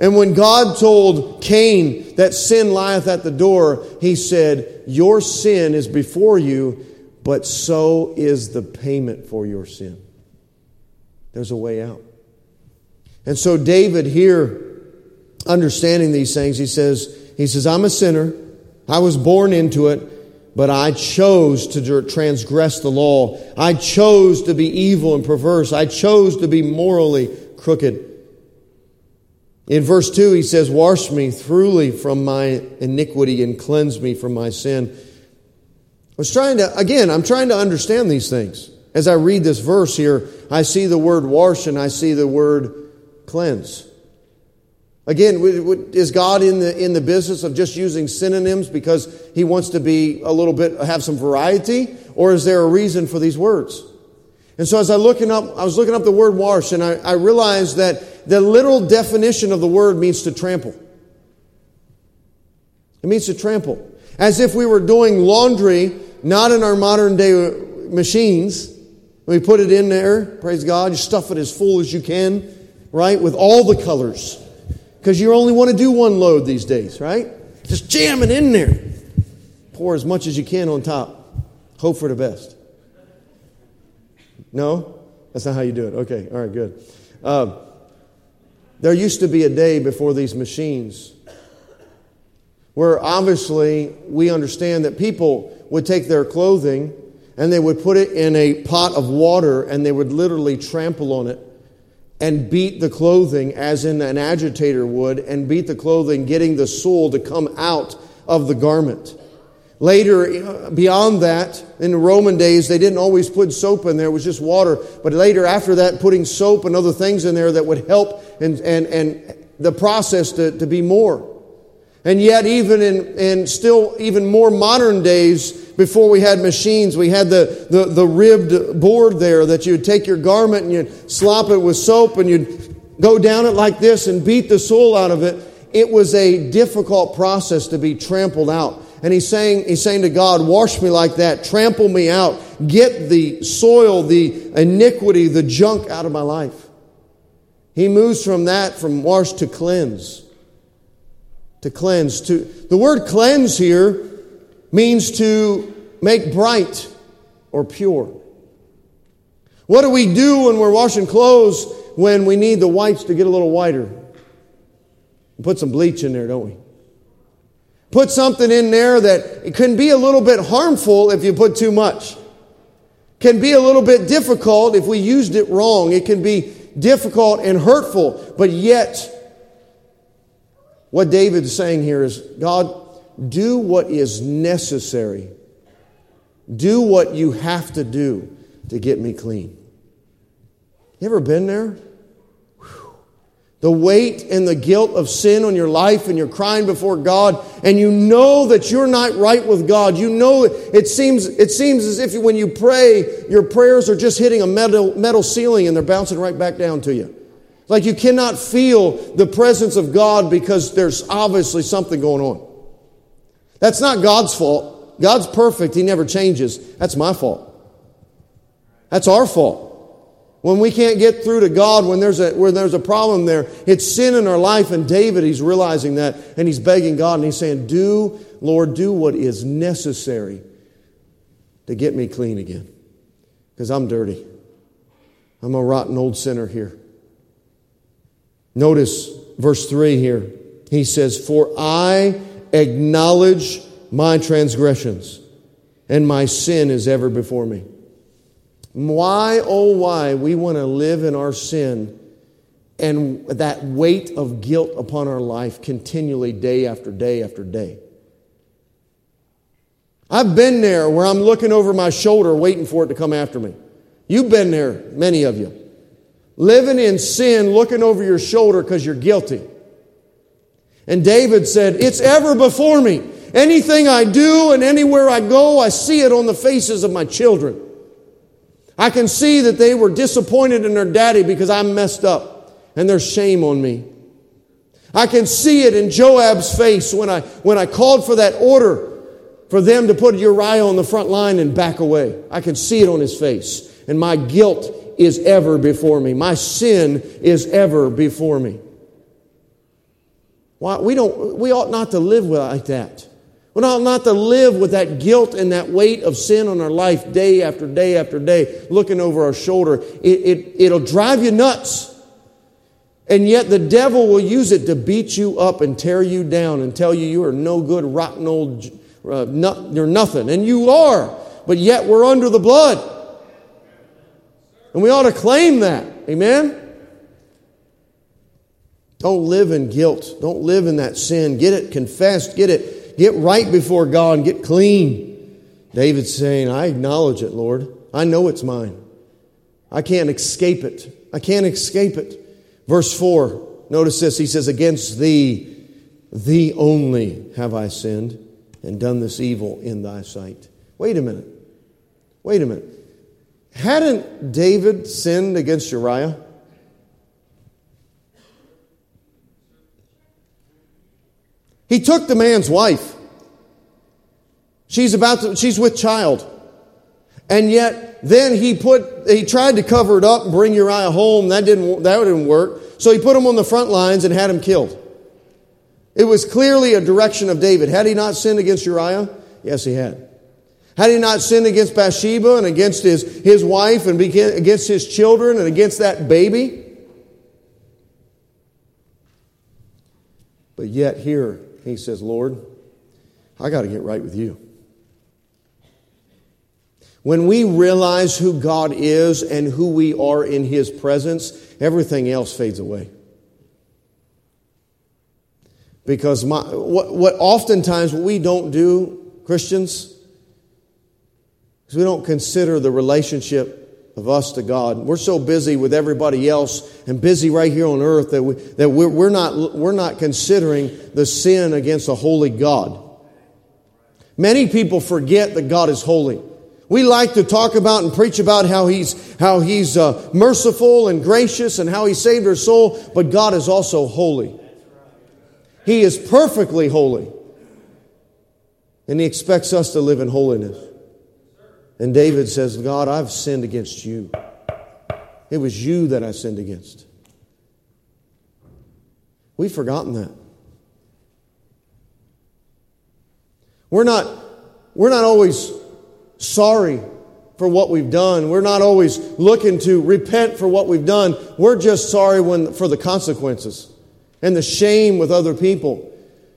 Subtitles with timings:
[0.00, 5.74] And when God told Cain that sin lieth at the door, he said, Your sin
[5.74, 6.86] is before you,
[7.22, 10.02] but so is the payment for your sin.
[11.34, 12.00] There's a way out.
[13.26, 14.80] And so David here,
[15.46, 18.32] understanding these things, he says, he says, I'm a sinner.
[18.88, 23.38] I was born into it, but I chose to transgress the law.
[23.54, 25.74] I chose to be evil and perverse.
[25.74, 27.28] I chose to be morally
[27.58, 28.09] crooked.
[29.70, 34.34] In verse 2, he says, Wash me thoroughly from my iniquity and cleanse me from
[34.34, 34.98] my sin.
[34.98, 38.68] I was trying to, again, I'm trying to understand these things.
[38.94, 42.26] As I read this verse here, I see the word wash and I see the
[42.26, 42.90] word
[43.26, 43.86] cleanse.
[45.06, 45.40] Again,
[45.92, 49.78] is God in the, in the business of just using synonyms because he wants to
[49.78, 51.96] be a little bit, have some variety?
[52.16, 53.84] Or is there a reason for these words?
[54.58, 56.94] And so as I looking up, I was looking up the word wash and I,
[56.96, 60.74] I realized that the literal definition of the word means to trample.
[63.02, 63.90] It means to trample.
[64.18, 67.50] As if we were doing laundry, not in our modern day
[67.88, 68.76] machines.
[69.26, 72.52] We put it in there, praise God, you stuff it as full as you can,
[72.90, 73.20] right?
[73.20, 74.36] With all the colors.
[74.98, 77.28] Because you only want to do one load these days, right?
[77.64, 78.78] Just jam it in there.
[79.72, 81.32] Pour as much as you can on top.
[81.78, 82.56] Hope for the best.
[84.52, 84.98] No?
[85.32, 85.94] That's not how you do it.
[85.94, 86.82] Okay, all right, good.
[87.22, 87.56] Uh,
[88.80, 91.12] there used to be a day before these machines
[92.74, 96.92] where obviously we understand that people would take their clothing
[97.36, 101.12] and they would put it in a pot of water and they would literally trample
[101.12, 101.38] on it
[102.20, 106.66] and beat the clothing as in an agitator would and beat the clothing, getting the
[106.66, 107.96] soul to come out
[108.28, 109.14] of the garment.
[109.82, 114.10] Later, beyond that, in the Roman days, they didn't always put soap in there, it
[114.10, 114.76] was just water.
[115.02, 118.60] But later, after that, putting soap and other things in there that would help and,
[118.60, 121.26] and, and the process to, to be more.
[122.04, 127.08] And yet, even in, in still even more modern days, before we had machines, we
[127.08, 131.50] had the, the, the ribbed board there that you'd take your garment and you'd slop
[131.50, 135.10] it with soap and you'd go down it like this and beat the soul out
[135.10, 135.42] of it.
[135.72, 138.82] It was a difficult process to be trampled out.
[139.02, 143.08] And he's saying, he's saying to God, wash me like that, trample me out, get
[143.08, 146.68] the soil, the iniquity, the junk out of my life.
[147.74, 150.22] He moves from that, from wash to cleanse.
[151.62, 152.20] To cleanse.
[152.22, 154.06] To the word cleanse here
[154.72, 156.88] means to make bright
[157.52, 158.20] or pure.
[159.66, 161.64] What do we do when we're washing clothes
[161.96, 163.88] when we need the whites to get a little whiter?
[165.38, 166.56] We put some bleach in there, don't we?
[167.90, 171.56] Put something in there that it can be a little bit harmful if you put
[171.56, 172.16] too much.
[173.18, 175.92] Can be a little bit difficult if we used it wrong.
[175.92, 179.10] It can be difficult and hurtful, but yet
[180.90, 182.74] what David's saying here is God,
[183.28, 185.28] do what is necessary.
[186.54, 188.36] Do what you have to do
[188.68, 189.56] to get me clean.
[190.98, 191.76] You ever been there?
[193.60, 197.44] The weight and the guilt of sin on your life, and you're crying before God,
[197.62, 199.98] and you know that you're not right with God.
[199.98, 204.18] You know it seems it seems as if when you pray, your prayers are just
[204.18, 207.14] hitting a metal metal ceiling and they're bouncing right back down to you.
[207.68, 212.46] Like you cannot feel the presence of God because there's obviously something going on.
[213.60, 215.00] That's not God's fault.
[215.00, 215.74] God's perfect.
[215.74, 216.76] He never changes.
[216.76, 217.46] That's my fault.
[218.88, 219.69] That's our fault.
[220.42, 223.46] When we can't get through to God, when there's a, where there's a problem there,
[223.66, 224.70] it's sin in our life.
[224.70, 228.92] And David, he's realizing that and he's begging God and he's saying, Do, Lord, do
[228.92, 230.40] what is necessary
[231.66, 232.72] to get me clean again.
[233.54, 234.26] Because I'm dirty.
[235.42, 236.78] I'm a rotten old sinner here.
[238.54, 240.30] Notice verse 3 here.
[240.70, 242.20] He says, For I
[242.52, 243.60] acknowledge
[243.92, 245.20] my transgressions,
[245.88, 247.64] and my sin is ever before me.
[248.72, 251.98] Why, oh, why we want to live in our sin
[252.78, 257.78] and that weight of guilt upon our life continually, day after day after day.
[260.10, 263.38] I've been there where I'm looking over my shoulder waiting for it to come after
[263.38, 263.54] me.
[264.08, 265.56] You've been there, many of you.
[266.36, 269.42] Living in sin, looking over your shoulder because you're guilty.
[270.86, 273.08] And David said, It's ever before me.
[273.34, 277.04] Anything I do and anywhere I go, I see it on the faces of my
[277.04, 277.69] children.
[278.80, 282.88] I can see that they were disappointed in their daddy because I messed up and
[282.88, 283.84] there's shame on me.
[284.94, 289.02] I can see it in Joab's face when I, when I called for that order
[289.50, 292.24] for them to put Uriah on the front line and back away.
[292.30, 293.70] I can see it on his face.
[293.86, 296.14] And my guilt is ever before me.
[296.14, 298.60] My sin is ever before me.
[300.56, 303.06] Why, we, don't, we ought not to live like that.
[303.60, 306.70] We ought not to live with that guilt and that weight of sin on our
[306.70, 309.82] life day after day after day, looking over our shoulder.
[310.02, 311.94] It, it, it'll drive you nuts.
[313.06, 316.62] And yet the devil will use it to beat you up and tear you down
[316.62, 318.64] and tell you you are no good, rotten old,
[319.04, 320.30] uh, you're nothing.
[320.30, 321.14] And you are.
[321.46, 322.78] But yet we're under the blood.
[324.72, 325.84] And we ought to claim that.
[326.08, 326.56] Amen?
[329.00, 330.14] Don't live in guilt.
[330.22, 331.36] Don't live in that sin.
[331.36, 332.36] Get it confessed.
[332.36, 335.42] Get it Get right before God and get clean.
[335.72, 337.74] David's saying, I acknowledge it, Lord.
[337.94, 338.78] I know it's mine.
[339.72, 341.08] I can't escape it.
[341.10, 342.20] I can't escape it.
[342.68, 344.18] Verse 4 Notice this.
[344.18, 345.66] He says, Against thee,
[346.12, 348.18] thee only have I sinned
[348.62, 350.50] and done this evil in thy sight.
[350.76, 351.26] Wait a minute.
[352.22, 352.68] Wait a minute.
[353.54, 356.22] Hadn't David sinned against Uriah?
[361.70, 362.96] He took the man's wife.
[364.66, 366.26] She's about to, she's with child.
[367.30, 371.28] And yet, then he put, he tried to cover it up and bring Uriah home.
[371.28, 372.60] That didn't, that didn't work.
[372.78, 374.76] So he put him on the front lines and had him killed.
[375.94, 377.68] It was clearly a direction of David.
[377.68, 379.08] Had he not sinned against Uriah?
[379.44, 380.08] Yes, he had.
[380.76, 385.38] Had he not sinned against Bathsheba and against his, his wife and against his children
[385.38, 386.66] and against that baby?
[390.56, 392.38] But yet, here he says, Lord,
[393.38, 394.38] I got to get right with you.
[397.02, 402.36] When we realize who God is and who we are in His presence, everything else
[402.36, 402.90] fades away.
[405.86, 409.94] Because my, what, what oftentimes we don't do, Christians,
[411.68, 413.59] is we don't consider the relationship
[414.00, 414.78] of us to God.
[414.78, 418.68] We're so busy with everybody else and busy right here on earth that, we, that
[418.68, 422.82] we're, we're, not, we're not considering the sin against a holy God.
[424.16, 426.20] Many people forget that God is holy.
[426.68, 431.02] We like to talk about and preach about how he's, how he's uh, merciful and
[431.02, 434.38] gracious and how he saved our soul, but God is also holy.
[435.66, 437.10] He is perfectly holy.
[438.88, 440.69] And he expects us to live in holiness.
[441.80, 444.10] And David says, God, I've sinned against you.
[445.30, 446.84] It was you that I sinned against.
[449.38, 450.12] We've forgotten that.
[453.70, 454.22] We're not,
[454.74, 455.50] we're not always
[456.18, 456.82] sorry
[457.38, 458.28] for what we've done.
[458.28, 461.16] We're not always looking to repent for what we've done.
[461.38, 463.72] We're just sorry when, for the consequences
[464.20, 465.86] and the shame with other people.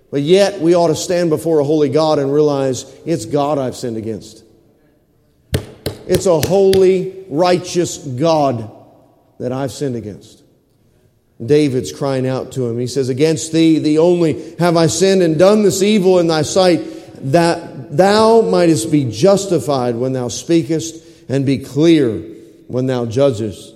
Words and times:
But 0.10 0.22
yet, 0.22 0.62
we 0.62 0.74
ought 0.74 0.88
to 0.88 0.96
stand 0.96 1.32
before 1.32 1.60
a 1.60 1.66
holy 1.66 1.90
God 1.90 2.18
and 2.18 2.34
realize 2.34 2.86
it's 3.06 3.26
God 3.26 3.58
I've 3.58 3.76
sinned 3.76 3.98
against. 3.98 4.43
It's 6.08 6.26
a 6.26 6.40
holy, 6.40 7.26
righteous 7.30 7.98
God 7.98 8.70
that 9.40 9.52
I've 9.52 9.72
sinned 9.72 9.96
against. 9.96 10.44
David's 11.44 11.92
crying 11.92 12.28
out 12.28 12.54
to 12.54 12.68
him. 12.68 12.80
He 12.80 12.88
says, 12.88 13.10
Against 13.10 13.52
thee, 13.52 13.80
thee 13.80 13.98
only, 13.98 14.56
have 14.58 14.78
I 14.78 14.88
sinned 14.88 15.22
and 15.22 15.38
done 15.38 15.64
this 15.64 15.82
evil 15.82 16.20
in 16.20 16.28
thy 16.28 16.44
sight, 16.44 16.82
that 17.32 17.96
thou 17.96 18.42
mightest 18.42 18.92
be 18.92 19.10
justified 19.10 19.96
when 19.96 20.14
thou 20.14 20.28
speakest 20.28 21.04
and 21.30 21.46
be 21.46 21.60
clear 21.60 22.20
when 22.68 22.86
thou 22.86 23.06
judgest. 23.06 23.74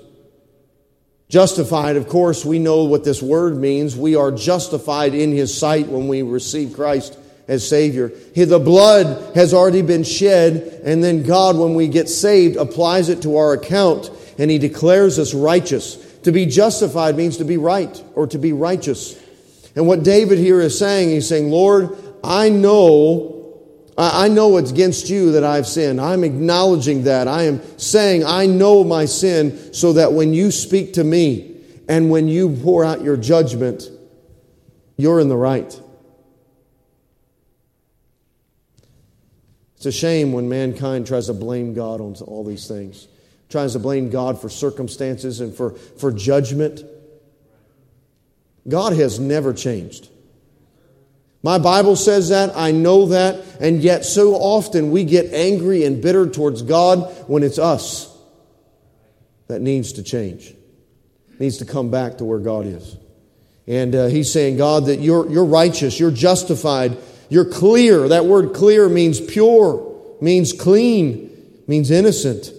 Justified, 1.29 1.97
of 1.97 2.07
course, 2.07 2.45
we 2.45 2.57
know 2.57 2.85
what 2.85 3.03
this 3.03 3.21
word 3.21 3.57
means. 3.57 3.97
We 3.97 4.15
are 4.15 4.31
justified 4.31 5.13
in 5.13 5.31
his 5.31 5.57
sight 5.57 5.87
when 5.87 6.07
we 6.07 6.21
receive 6.21 6.73
Christ 6.73 7.17
as 7.47 7.67
Savior. 7.67 8.11
The 8.33 8.59
blood 8.59 9.35
has 9.35 9.53
already 9.53 9.81
been 9.81 10.03
shed, 10.03 10.81
and 10.83 11.03
then 11.03 11.23
God, 11.23 11.57
when 11.57 11.75
we 11.75 11.87
get 11.87 12.09
saved, 12.09 12.55
applies 12.55 13.09
it 13.09 13.21
to 13.23 13.37
our 13.37 13.53
account, 13.53 14.11
and 14.37 14.51
he 14.51 14.57
declares 14.57 15.19
us 15.19 15.33
righteous. 15.33 15.95
To 16.23 16.31
be 16.31 16.45
justified 16.45 17.15
means 17.15 17.37
to 17.37 17.45
be 17.45 17.57
right 17.57 18.03
or 18.15 18.27
to 18.27 18.37
be 18.37 18.53
righteous. 18.53 19.17
And 19.75 19.87
what 19.87 20.03
David 20.03 20.39
here 20.39 20.59
is 20.59 20.77
saying, 20.77 21.09
he's 21.09 21.29
saying, 21.29 21.49
Lord, 21.49 21.95
I 22.23 22.49
know 22.49 23.37
I 23.99 24.27
know 24.27 24.57
it's 24.57 24.69
against 24.69 25.09
you 25.09 25.31
that 25.31 25.43
I've 25.43 25.65
sinned. 25.65 25.99
I'm 25.99 26.23
acknowledging 26.23 27.05
that. 27.05 27.27
I 27.27 27.43
am 27.43 27.61
saying 27.79 28.23
I 28.23 28.45
know 28.45 28.83
my 28.83 29.05
sin 29.05 29.73
so 29.73 29.93
that 29.93 30.13
when 30.13 30.35
you 30.35 30.51
speak 30.51 30.93
to 30.93 31.03
me 31.03 31.55
and 31.89 32.11
when 32.11 32.27
you 32.27 32.55
pour 32.61 32.85
out 32.85 33.01
your 33.01 33.17
judgment, 33.17 33.89
you're 34.97 35.19
in 35.19 35.29
the 35.29 35.37
right. 35.37 35.81
A 39.87 39.91
shame 39.91 40.31
when 40.33 40.47
mankind 40.47 41.07
tries 41.07 41.25
to 41.25 41.33
blame 41.33 41.73
God 41.73 41.99
on 41.99 42.15
all 42.27 42.43
these 42.43 42.67
things, 42.67 43.07
tries 43.49 43.73
to 43.73 43.79
blame 43.79 44.11
God 44.11 44.39
for 44.39 44.49
circumstances 44.49 45.39
and 45.39 45.55
for, 45.55 45.71
for 45.71 46.11
judgment. 46.11 46.83
God 48.67 48.93
has 48.93 49.19
never 49.19 49.53
changed. 49.53 50.09
My 51.43 51.57
Bible 51.57 51.95
says 51.95 52.29
that, 52.29 52.55
I 52.55 52.71
know 52.71 53.07
that, 53.07 53.43
and 53.61 53.81
yet 53.81 54.05
so 54.05 54.33
often 54.35 54.91
we 54.91 55.03
get 55.03 55.33
angry 55.33 55.85
and 55.85 56.01
bitter 56.01 56.27
towards 56.27 56.61
God 56.61 57.11
when 57.27 57.43
it's 57.43 57.57
us 57.57 58.13
that 59.47 59.61
needs 59.61 59.93
to 59.93 60.03
change, 60.03 60.53
needs 61.39 61.57
to 61.57 61.65
come 61.65 61.89
back 61.89 62.17
to 62.17 62.25
where 62.25 62.39
God 62.39 62.65
is. 62.65 62.97
And 63.67 63.95
uh, 63.95 64.05
he's 64.07 64.31
saying, 64.31 64.57
God, 64.57 64.85
that 64.85 64.99
you're, 64.99 65.29
you're 65.29 65.45
righteous, 65.45 65.99
you're 65.99 66.11
justified, 66.11 66.97
you're 67.29 67.45
clear. 67.45 68.07
That 68.09 68.25
word 68.25 68.53
clear 68.53 68.89
means 68.89 69.19
pure, 69.19 70.15
means 70.21 70.53
clean, 70.53 71.63
means 71.67 71.91
innocent. 71.91 72.51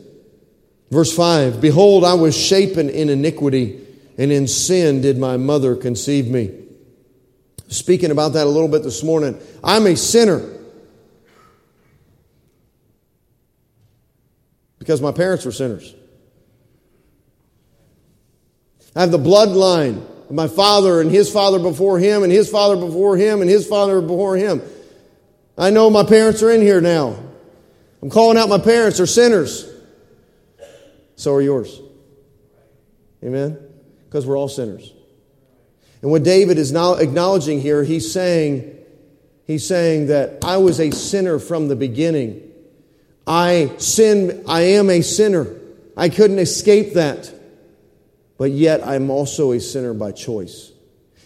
Verse 0.90 1.14
5 1.14 1.61
Behold, 1.61 2.04
I 2.04 2.14
was 2.14 2.37
shapen 2.37 2.88
in 2.88 3.09
iniquity, 3.09 3.85
and 4.16 4.33
in 4.33 4.46
sin 4.46 5.00
did 5.00 5.18
my 5.18 5.37
mother 5.37 5.76
conceive 5.76 6.28
me 6.28 6.66
speaking 7.68 8.11
about 8.11 8.33
that 8.33 8.46
a 8.46 8.50
little 8.50 8.68
bit 8.68 8.83
this 8.83 9.02
morning. 9.02 9.38
I'm 9.62 9.87
a 9.87 9.96
sinner. 9.96 10.57
Because 14.78 15.00
my 15.02 15.12
parents 15.12 15.44
were 15.44 15.52
sinners. 15.52 15.94
I 18.96 19.02
have 19.02 19.11
the 19.11 19.18
bloodline 19.18 20.04
my 20.30 20.48
father 20.48 21.00
and 21.00 21.10
his 21.10 21.30
father 21.30 21.58
before 21.58 21.98
him 21.98 22.22
and 22.22 22.32
his 22.32 22.50
father 22.50 22.76
before 22.76 23.16
him 23.16 23.40
and 23.40 23.50
his 23.50 23.66
father 23.66 24.00
before 24.00 24.36
him. 24.36 24.62
I 25.56 25.70
know 25.70 25.90
my 25.90 26.04
parents 26.04 26.42
are 26.42 26.50
in 26.50 26.60
here 26.60 26.80
now. 26.80 27.18
I'm 28.02 28.10
calling 28.10 28.38
out 28.38 28.48
my 28.48 28.58
parents. 28.58 28.98
They're 28.98 29.06
sinners. 29.06 29.68
So 31.16 31.34
are 31.34 31.42
yours. 31.42 31.80
Amen? 33.24 33.58
Because 34.04 34.24
we're 34.26 34.38
all 34.38 34.48
sinners. 34.48 34.92
And 36.00 36.10
what 36.10 36.22
David 36.22 36.58
is 36.58 36.70
now 36.70 36.94
acknowledging 36.94 37.60
here, 37.60 37.82
he's 37.82 38.12
saying, 38.12 38.76
he's 39.46 39.66
saying 39.66 40.06
that 40.06 40.44
I 40.44 40.58
was 40.58 40.78
a 40.78 40.92
sinner 40.92 41.40
from 41.40 41.66
the 41.66 41.74
beginning. 41.74 42.42
I 43.26 43.72
sin, 43.78 44.44
I 44.46 44.60
am 44.60 44.90
a 44.90 45.02
sinner. 45.02 45.56
I 45.96 46.08
couldn't 46.08 46.38
escape 46.38 46.94
that. 46.94 47.34
But 48.38 48.53
yet 48.53 48.87
I'm 48.87 49.11
also 49.11 49.53
a 49.53 49.61
sinner 49.61 49.92
by 49.92 50.12
choice. 50.12 50.72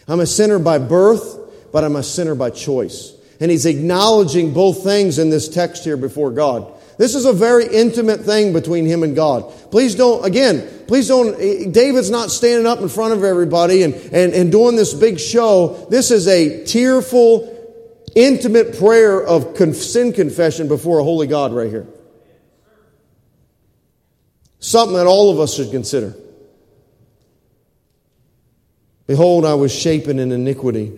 I'm 0.08 0.20
a 0.20 0.26
sinner 0.26 0.58
by 0.58 0.78
birth, 0.78 1.70
but 1.70 1.84
I'm 1.84 1.94
a 1.94 2.02
sinner 2.02 2.34
by 2.34 2.50
choice. 2.50 3.14
And 3.38 3.50
he's 3.50 3.66
acknowledging 3.66 4.52
both 4.54 4.82
things 4.82 5.18
in 5.18 5.30
this 5.30 5.48
text 5.48 5.84
here 5.84 5.96
before 5.96 6.30
God. 6.30 6.72
This 6.98 7.14
is 7.14 7.24
a 7.24 7.32
very 7.32 7.66
intimate 7.66 8.20
thing 8.20 8.52
between 8.52 8.86
him 8.86 9.02
and 9.02 9.14
God. 9.14 9.52
Please 9.70 9.94
don't, 9.94 10.24
again, 10.24 10.84
please 10.86 11.08
don't, 11.08 11.34
eh, 11.40 11.68
David's 11.70 12.10
not 12.10 12.30
standing 12.30 12.66
up 12.66 12.80
in 12.80 12.88
front 12.88 13.14
of 13.14 13.24
everybody 13.24 13.82
and, 13.82 13.94
and, 13.94 14.32
and 14.32 14.52
doing 14.52 14.76
this 14.76 14.94
big 14.94 15.18
show. 15.18 15.86
This 15.90 16.10
is 16.10 16.28
a 16.28 16.64
tearful, 16.64 17.48
intimate 18.14 18.78
prayer 18.78 19.22
of 19.22 19.56
sin 19.74 20.12
confession 20.12 20.68
before 20.68 21.00
a 21.00 21.04
holy 21.04 21.26
God 21.26 21.52
right 21.52 21.70
here. 21.70 21.86
Something 24.60 24.96
that 24.96 25.06
all 25.06 25.30
of 25.30 25.40
us 25.40 25.54
should 25.54 25.70
consider. 25.70 26.14
Behold, 29.06 29.44
I 29.44 29.54
was 29.54 29.72
shapen 29.74 30.18
in 30.18 30.32
iniquity, 30.32 30.88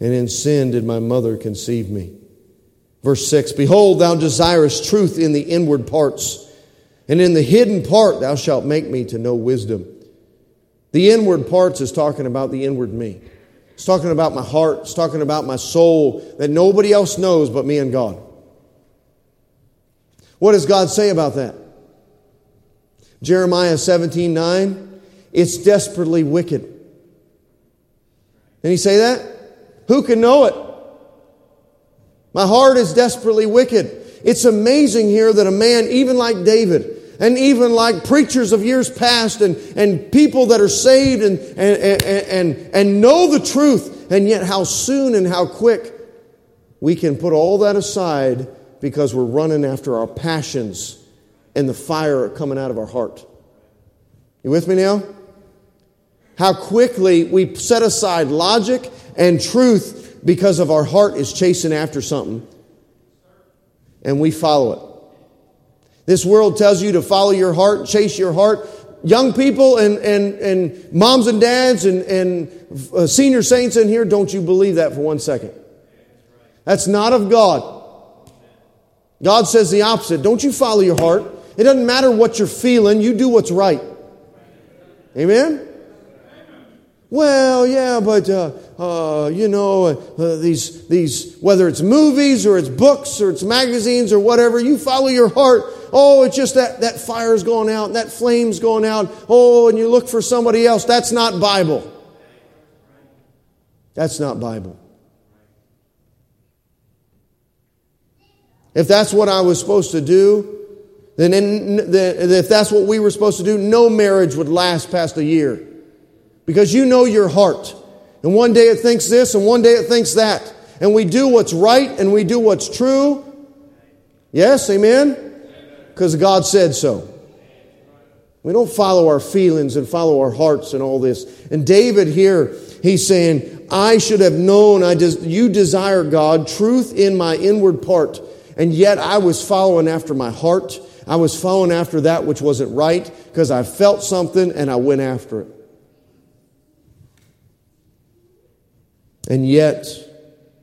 and 0.00 0.12
in 0.12 0.28
sin 0.28 0.70
did 0.70 0.84
my 0.84 0.98
mother 0.98 1.36
conceive 1.36 1.90
me. 1.90 2.12
Verse 3.02 3.28
6 3.28 3.52
Behold, 3.52 4.00
thou 4.00 4.14
desirest 4.14 4.88
truth 4.88 5.18
in 5.18 5.32
the 5.32 5.42
inward 5.42 5.86
parts, 5.86 6.44
and 7.06 7.20
in 7.20 7.34
the 7.34 7.42
hidden 7.42 7.82
part 7.82 8.20
thou 8.20 8.34
shalt 8.34 8.64
make 8.64 8.86
me 8.86 9.04
to 9.06 9.18
know 9.18 9.34
wisdom. 9.34 9.86
The 10.92 11.10
inward 11.10 11.48
parts 11.48 11.80
is 11.80 11.92
talking 11.92 12.26
about 12.26 12.50
the 12.50 12.64
inward 12.64 12.92
me. 12.92 13.20
It's 13.74 13.84
talking 13.84 14.10
about 14.10 14.34
my 14.34 14.42
heart. 14.42 14.80
It's 14.80 14.94
talking 14.94 15.22
about 15.22 15.44
my 15.44 15.56
soul 15.56 16.20
that 16.38 16.48
nobody 16.48 16.92
else 16.92 17.18
knows 17.18 17.50
but 17.50 17.64
me 17.64 17.78
and 17.78 17.92
God. 17.92 18.20
What 20.38 20.52
does 20.52 20.66
God 20.66 20.88
say 20.88 21.10
about 21.10 21.34
that? 21.34 21.54
Jeremiah 23.22 23.76
17 23.76 24.32
9, 24.32 25.00
it's 25.32 25.58
desperately 25.58 26.22
wicked. 26.22 26.77
Did 28.62 28.70
he 28.70 28.76
say 28.76 28.98
that? 28.98 29.24
Who 29.88 30.02
can 30.02 30.20
know 30.20 30.44
it? 30.44 30.54
My 32.34 32.46
heart 32.46 32.76
is 32.76 32.92
desperately 32.94 33.46
wicked. 33.46 33.86
It's 34.24 34.44
amazing 34.44 35.08
here 35.08 35.32
that 35.32 35.46
a 35.46 35.50
man, 35.50 35.86
even 35.88 36.16
like 36.16 36.44
David, 36.44 36.98
and 37.20 37.36
even 37.36 37.72
like 37.72 38.04
preachers 38.04 38.52
of 38.52 38.64
years 38.64 38.90
past 38.90 39.40
and, 39.40 39.56
and 39.76 40.12
people 40.12 40.46
that 40.46 40.60
are 40.60 40.68
saved 40.68 41.22
and, 41.22 41.38
and, 41.38 42.02
and, 42.02 42.70
and, 42.74 43.00
know 43.00 43.30
the 43.30 43.44
truth, 43.44 44.10
and 44.12 44.28
yet 44.28 44.44
how 44.44 44.64
soon 44.64 45.14
and 45.14 45.26
how 45.26 45.46
quick 45.46 45.92
we 46.80 46.94
can 46.94 47.16
put 47.16 47.32
all 47.32 47.58
that 47.58 47.76
aside 47.76 48.46
because 48.80 49.14
we're 49.14 49.24
running 49.24 49.64
after 49.64 49.98
our 49.98 50.06
passions 50.06 51.02
and 51.56 51.68
the 51.68 51.74
fire 51.74 52.28
coming 52.28 52.58
out 52.58 52.70
of 52.70 52.78
our 52.78 52.86
heart. 52.86 53.26
You 54.44 54.50
with 54.50 54.68
me 54.68 54.76
now? 54.76 55.02
How 56.38 56.54
quickly 56.54 57.24
we 57.24 57.56
set 57.56 57.82
aside 57.82 58.28
logic 58.28 58.90
and 59.16 59.40
truth 59.40 60.20
because 60.24 60.60
of 60.60 60.70
our 60.70 60.84
heart 60.84 61.16
is 61.16 61.32
chasing 61.32 61.72
after 61.72 62.00
something 62.00 62.46
and 64.02 64.20
we 64.20 64.30
follow 64.30 64.72
it. 64.72 66.06
This 66.06 66.24
world 66.24 66.56
tells 66.56 66.80
you 66.80 66.92
to 66.92 67.02
follow 67.02 67.32
your 67.32 67.52
heart, 67.52 67.88
chase 67.88 68.18
your 68.18 68.32
heart. 68.32 68.68
Young 69.04 69.32
people 69.32 69.78
and, 69.78 69.98
and, 69.98 70.34
and 70.34 70.92
moms 70.92 71.26
and 71.26 71.40
dads 71.40 71.84
and, 71.84 72.02
and 72.02 72.92
uh, 72.94 73.06
senior 73.06 73.42
saints 73.42 73.76
in 73.76 73.88
here, 73.88 74.04
don't 74.04 74.32
you 74.32 74.40
believe 74.40 74.76
that 74.76 74.92
for 74.92 75.00
one 75.00 75.18
second. 75.18 75.52
That's 76.64 76.86
not 76.86 77.12
of 77.12 77.28
God. 77.28 78.32
God 79.22 79.48
says 79.48 79.70
the 79.70 79.82
opposite. 79.82 80.22
Don't 80.22 80.42
you 80.42 80.52
follow 80.52 80.80
your 80.80 80.96
heart. 80.96 81.24
It 81.56 81.64
doesn't 81.64 81.84
matter 81.84 82.10
what 82.10 82.38
you're 82.38 82.48
feeling, 82.48 83.00
you 83.00 83.14
do 83.14 83.28
what's 83.28 83.50
right. 83.50 83.82
Amen? 85.16 85.67
Well, 87.10 87.66
yeah, 87.66 88.00
but 88.00 88.28
uh, 88.28 88.52
uh, 88.78 89.28
you 89.28 89.48
know 89.48 89.86
uh, 89.86 90.36
these 90.36 90.86
these 90.88 91.38
whether 91.40 91.66
it's 91.66 91.80
movies 91.80 92.44
or 92.44 92.58
it's 92.58 92.68
books 92.68 93.22
or 93.22 93.30
it's 93.30 93.42
magazines 93.42 94.12
or 94.12 94.18
whatever, 94.18 94.60
you 94.60 94.76
follow 94.76 95.08
your 95.08 95.28
heart. 95.28 95.62
Oh, 95.90 96.24
it's 96.24 96.36
just 96.36 96.56
that 96.56 96.82
that 96.82 97.00
fire's 97.00 97.44
going 97.44 97.70
out, 97.70 97.94
that 97.94 98.12
flame's 98.12 98.60
going 98.60 98.84
out. 98.84 99.10
Oh, 99.26 99.68
and 99.68 99.78
you 99.78 99.88
look 99.88 100.06
for 100.06 100.20
somebody 100.20 100.66
else. 100.66 100.84
That's 100.84 101.10
not 101.10 101.40
Bible. 101.40 101.90
That's 103.94 104.20
not 104.20 104.38
Bible. 104.38 104.78
If 108.74 108.86
that's 108.86 109.14
what 109.14 109.30
I 109.30 109.40
was 109.40 109.58
supposed 109.58 109.92
to 109.92 110.02
do, 110.02 110.66
then 111.16 111.32
in, 111.32 111.80
if 111.94 112.48
that's 112.50 112.70
what 112.70 112.86
we 112.86 113.00
were 113.00 113.10
supposed 113.10 113.38
to 113.38 113.44
do, 113.44 113.56
no 113.56 113.88
marriage 113.88 114.36
would 114.36 114.48
last 114.48 114.90
past 114.90 115.16
a 115.16 115.24
year. 115.24 115.67
Because 116.48 116.72
you 116.72 116.86
know 116.86 117.04
your 117.04 117.28
heart. 117.28 117.74
And 118.22 118.34
one 118.34 118.54
day 118.54 118.68
it 118.68 118.80
thinks 118.80 119.06
this, 119.06 119.34
and 119.34 119.44
one 119.44 119.60
day 119.60 119.74
it 119.74 119.86
thinks 119.86 120.14
that. 120.14 120.54
And 120.80 120.94
we 120.94 121.04
do 121.04 121.28
what's 121.28 121.52
right 121.52 121.90
and 121.90 122.10
we 122.10 122.24
do 122.24 122.38
what's 122.38 122.74
true. 122.74 123.22
Yes, 124.32 124.70
amen? 124.70 125.42
Because 125.88 126.16
God 126.16 126.46
said 126.46 126.74
so. 126.74 127.06
We 128.42 128.54
don't 128.54 128.70
follow 128.70 129.08
our 129.08 129.20
feelings 129.20 129.76
and 129.76 129.86
follow 129.86 130.22
our 130.22 130.30
hearts 130.30 130.72
and 130.72 130.82
all 130.82 131.00
this. 131.00 131.46
And 131.50 131.66
David 131.66 132.08
here, 132.08 132.54
he's 132.82 133.06
saying, 133.06 133.68
I 133.70 133.98
should 133.98 134.20
have 134.20 134.32
known, 134.32 134.82
I 134.82 134.94
des- 134.94 135.20
you 135.28 135.50
desire 135.50 136.02
God, 136.02 136.48
truth 136.48 136.94
in 136.94 137.14
my 137.18 137.36
inward 137.36 137.82
part. 137.82 138.22
And 138.56 138.72
yet 138.72 138.96
I 138.96 139.18
was 139.18 139.46
following 139.46 139.86
after 139.86 140.14
my 140.14 140.30
heart. 140.30 140.80
I 141.06 141.16
was 141.16 141.38
following 141.38 141.72
after 141.72 142.00
that 142.02 142.24
which 142.24 142.40
wasn't 142.40 142.74
right 142.74 143.04
because 143.26 143.50
I 143.50 143.64
felt 143.64 144.02
something 144.02 144.50
and 144.52 144.70
I 144.70 144.76
went 144.76 145.02
after 145.02 145.42
it. 145.42 145.57
And 149.28 149.46
yet, 149.46 149.86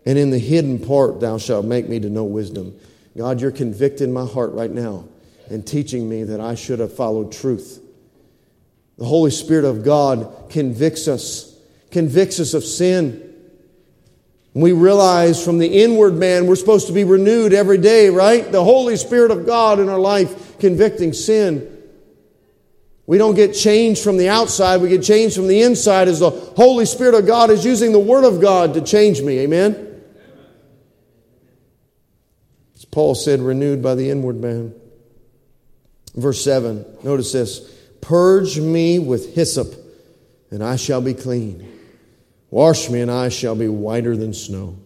and 0.06 0.18
in 0.18 0.32
the 0.32 0.40
hidden 0.40 0.80
part, 0.80 1.20
thou 1.20 1.38
shalt 1.38 1.66
make 1.66 1.88
me 1.88 2.00
to 2.00 2.10
know 2.10 2.24
wisdom. 2.24 2.78
God, 3.16 3.40
you're 3.40 3.52
convicting 3.52 4.12
my 4.12 4.26
heart 4.26 4.52
right 4.52 4.72
now 4.72 5.06
and 5.50 5.66
teaching 5.66 6.10
me 6.10 6.24
that 6.24 6.42
I 6.42 6.56
should 6.56 6.80
have 6.80 6.94
followed 6.94 7.32
truth. 7.32 7.80
The 8.98 9.06
Holy 9.06 9.32
Spirit 9.32 9.66
of 9.66 9.84
God 9.84 10.50
convicts 10.50 11.08
us, 11.08 11.58
convicts 11.92 12.40
us 12.40 12.54
of 12.54 12.64
sin. 12.64 13.22
We 14.54 14.72
realize 14.72 15.44
from 15.44 15.60
the 15.60 15.84
inward 15.84 16.16
man 16.16 16.48
we're 16.48 16.56
supposed 16.56 16.88
to 16.88 16.94
be 16.94 17.04
renewed 17.04 17.54
every 17.54 17.78
day, 17.78 18.10
right? 18.10 18.52
The 18.52 18.64
Holy 18.64 18.96
Spirit 18.96 19.32
of 19.32 19.46
God 19.46 19.80
in 19.80 19.90
our 19.90 20.00
life 20.00 20.58
convicting 20.60 21.14
sin. 21.14 21.75
We 23.08 23.18
don't 23.20 23.36
get 23.36 23.54
changed 23.54 24.04
from 24.04 24.18
the 24.18 24.30
outside, 24.30 24.82
we 24.82 24.90
get 24.90 25.04
changed 25.04 25.36
from 25.36 25.48
the 25.48 25.62
inside 25.62 26.08
as 26.08 26.20
the 26.20 26.32
Holy 26.32 26.86
Spirit 26.86 27.14
of 27.14 27.28
God 27.28 27.52
is 27.52 27.64
using 27.64 27.92
the 27.92 28.00
Word 28.00 28.24
of 28.24 28.42
God 28.42 28.74
to 28.74 28.82
change 28.82 29.22
me. 29.22 29.40
Amen? 29.40 30.02
As 32.76 32.86
Paul 32.86 33.14
said, 33.14 33.42
renewed 33.42 33.84
by 33.84 33.94
the 33.96 34.10
inward 34.10 34.38
man. 34.38 34.74
Verse 36.16 36.44
7, 36.44 36.86
notice 37.04 37.32
this 37.32 37.72
Purge 38.02 38.60
me 38.60 38.98
with 39.00 39.36
hyssop, 39.36 39.74
and 40.50 40.64
I 40.64 40.76
shall 40.76 41.02
be 41.02 41.14
clean. 41.14 41.72
Wash 42.50 42.90
me, 42.90 43.02
and 43.02 43.12
I 43.12 43.30
shall 43.30 43.56
be 43.56 43.68
whiter 43.68 44.16
than 44.16 44.34
snow. 44.34 44.78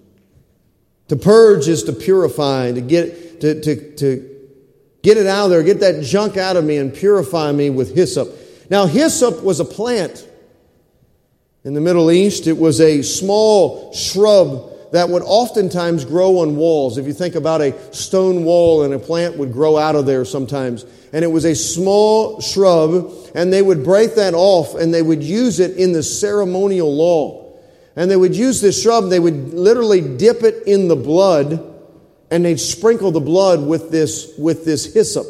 To 1.10 1.16
purge 1.16 1.68
is 1.68 1.84
to 1.84 1.94
purify, 1.94 2.72
to 2.72 2.82
get, 2.82 3.42
to, 3.42 3.62
to, 3.62 3.96
to 3.98 4.29
get 5.02 5.18
it 5.18 5.28
out 5.28 5.46
of 5.46 5.52
there, 5.52 5.64
get 5.64 5.80
that 5.82 6.04
junk 6.04 6.38
out 6.38 6.56
of 6.56 6.64
me, 6.64 6.78
and 6.78 6.94
purify 6.94 7.52
me 7.52 7.70
with 7.70 7.96
hyssop. 7.96 8.30
Now, 8.70 8.86
hyssop 8.86 9.44
was 9.44 9.60
a 9.60 9.66
plant. 9.66 10.28
In 11.64 11.74
the 11.74 11.82
Middle 11.82 12.12
East, 12.12 12.48
it 12.48 12.58
was 12.58 12.80
a 12.80 13.02
small 13.02 13.94
shrub 13.94 14.70
that 14.92 15.10
would 15.10 15.22
oftentimes 15.24 16.06
grow 16.06 16.40
on 16.40 16.56
walls. 16.56 16.98
If 16.98 17.06
you 17.06 17.14
think 17.14 17.36
about 17.36 17.62
a 17.62 17.94
stone 17.94 18.44
wall 18.44 18.84
and 18.84 18.94
a 18.94 19.00
plant 19.00 19.38
would 19.38 19.52
grow 19.52 19.78
out 19.78 19.96
of 19.96 20.06
there 20.06 20.26
sometimes. 20.26 20.86
And 21.14 21.24
it 21.24 21.28
was 21.28 21.46
a 21.46 21.56
small 21.56 22.42
shrub, 22.42 23.12
and 23.36 23.52
they 23.52 23.62
would 23.62 23.84
break 23.84 24.16
that 24.16 24.34
off 24.34 24.76
and 24.76 24.94
they 24.94 25.02
would 25.02 25.24
use 25.24 25.60
it 25.60 25.78
in 25.78 25.92
the 25.92 26.04
ceremonial 26.04 26.94
law. 26.94 27.54
And 27.96 28.10
they 28.10 28.16
would 28.16 28.36
use 28.36 28.62
this 28.62 28.82
shrub, 28.82 29.10
they 29.10 29.20
would 29.20 29.54
literally 29.54 30.02
dip 30.18 30.44
it 30.44 30.64
in 30.66 30.88
the 30.88 30.96
blood, 30.96 31.69
and 32.32 32.46
they'd 32.46 32.60
sprinkle 32.60 33.12
the 33.12 33.20
blood 33.20 33.66
with 33.66 33.92
this, 33.92 34.34
with 34.38 34.66
this 34.66 34.94
hyssop. 34.94 35.28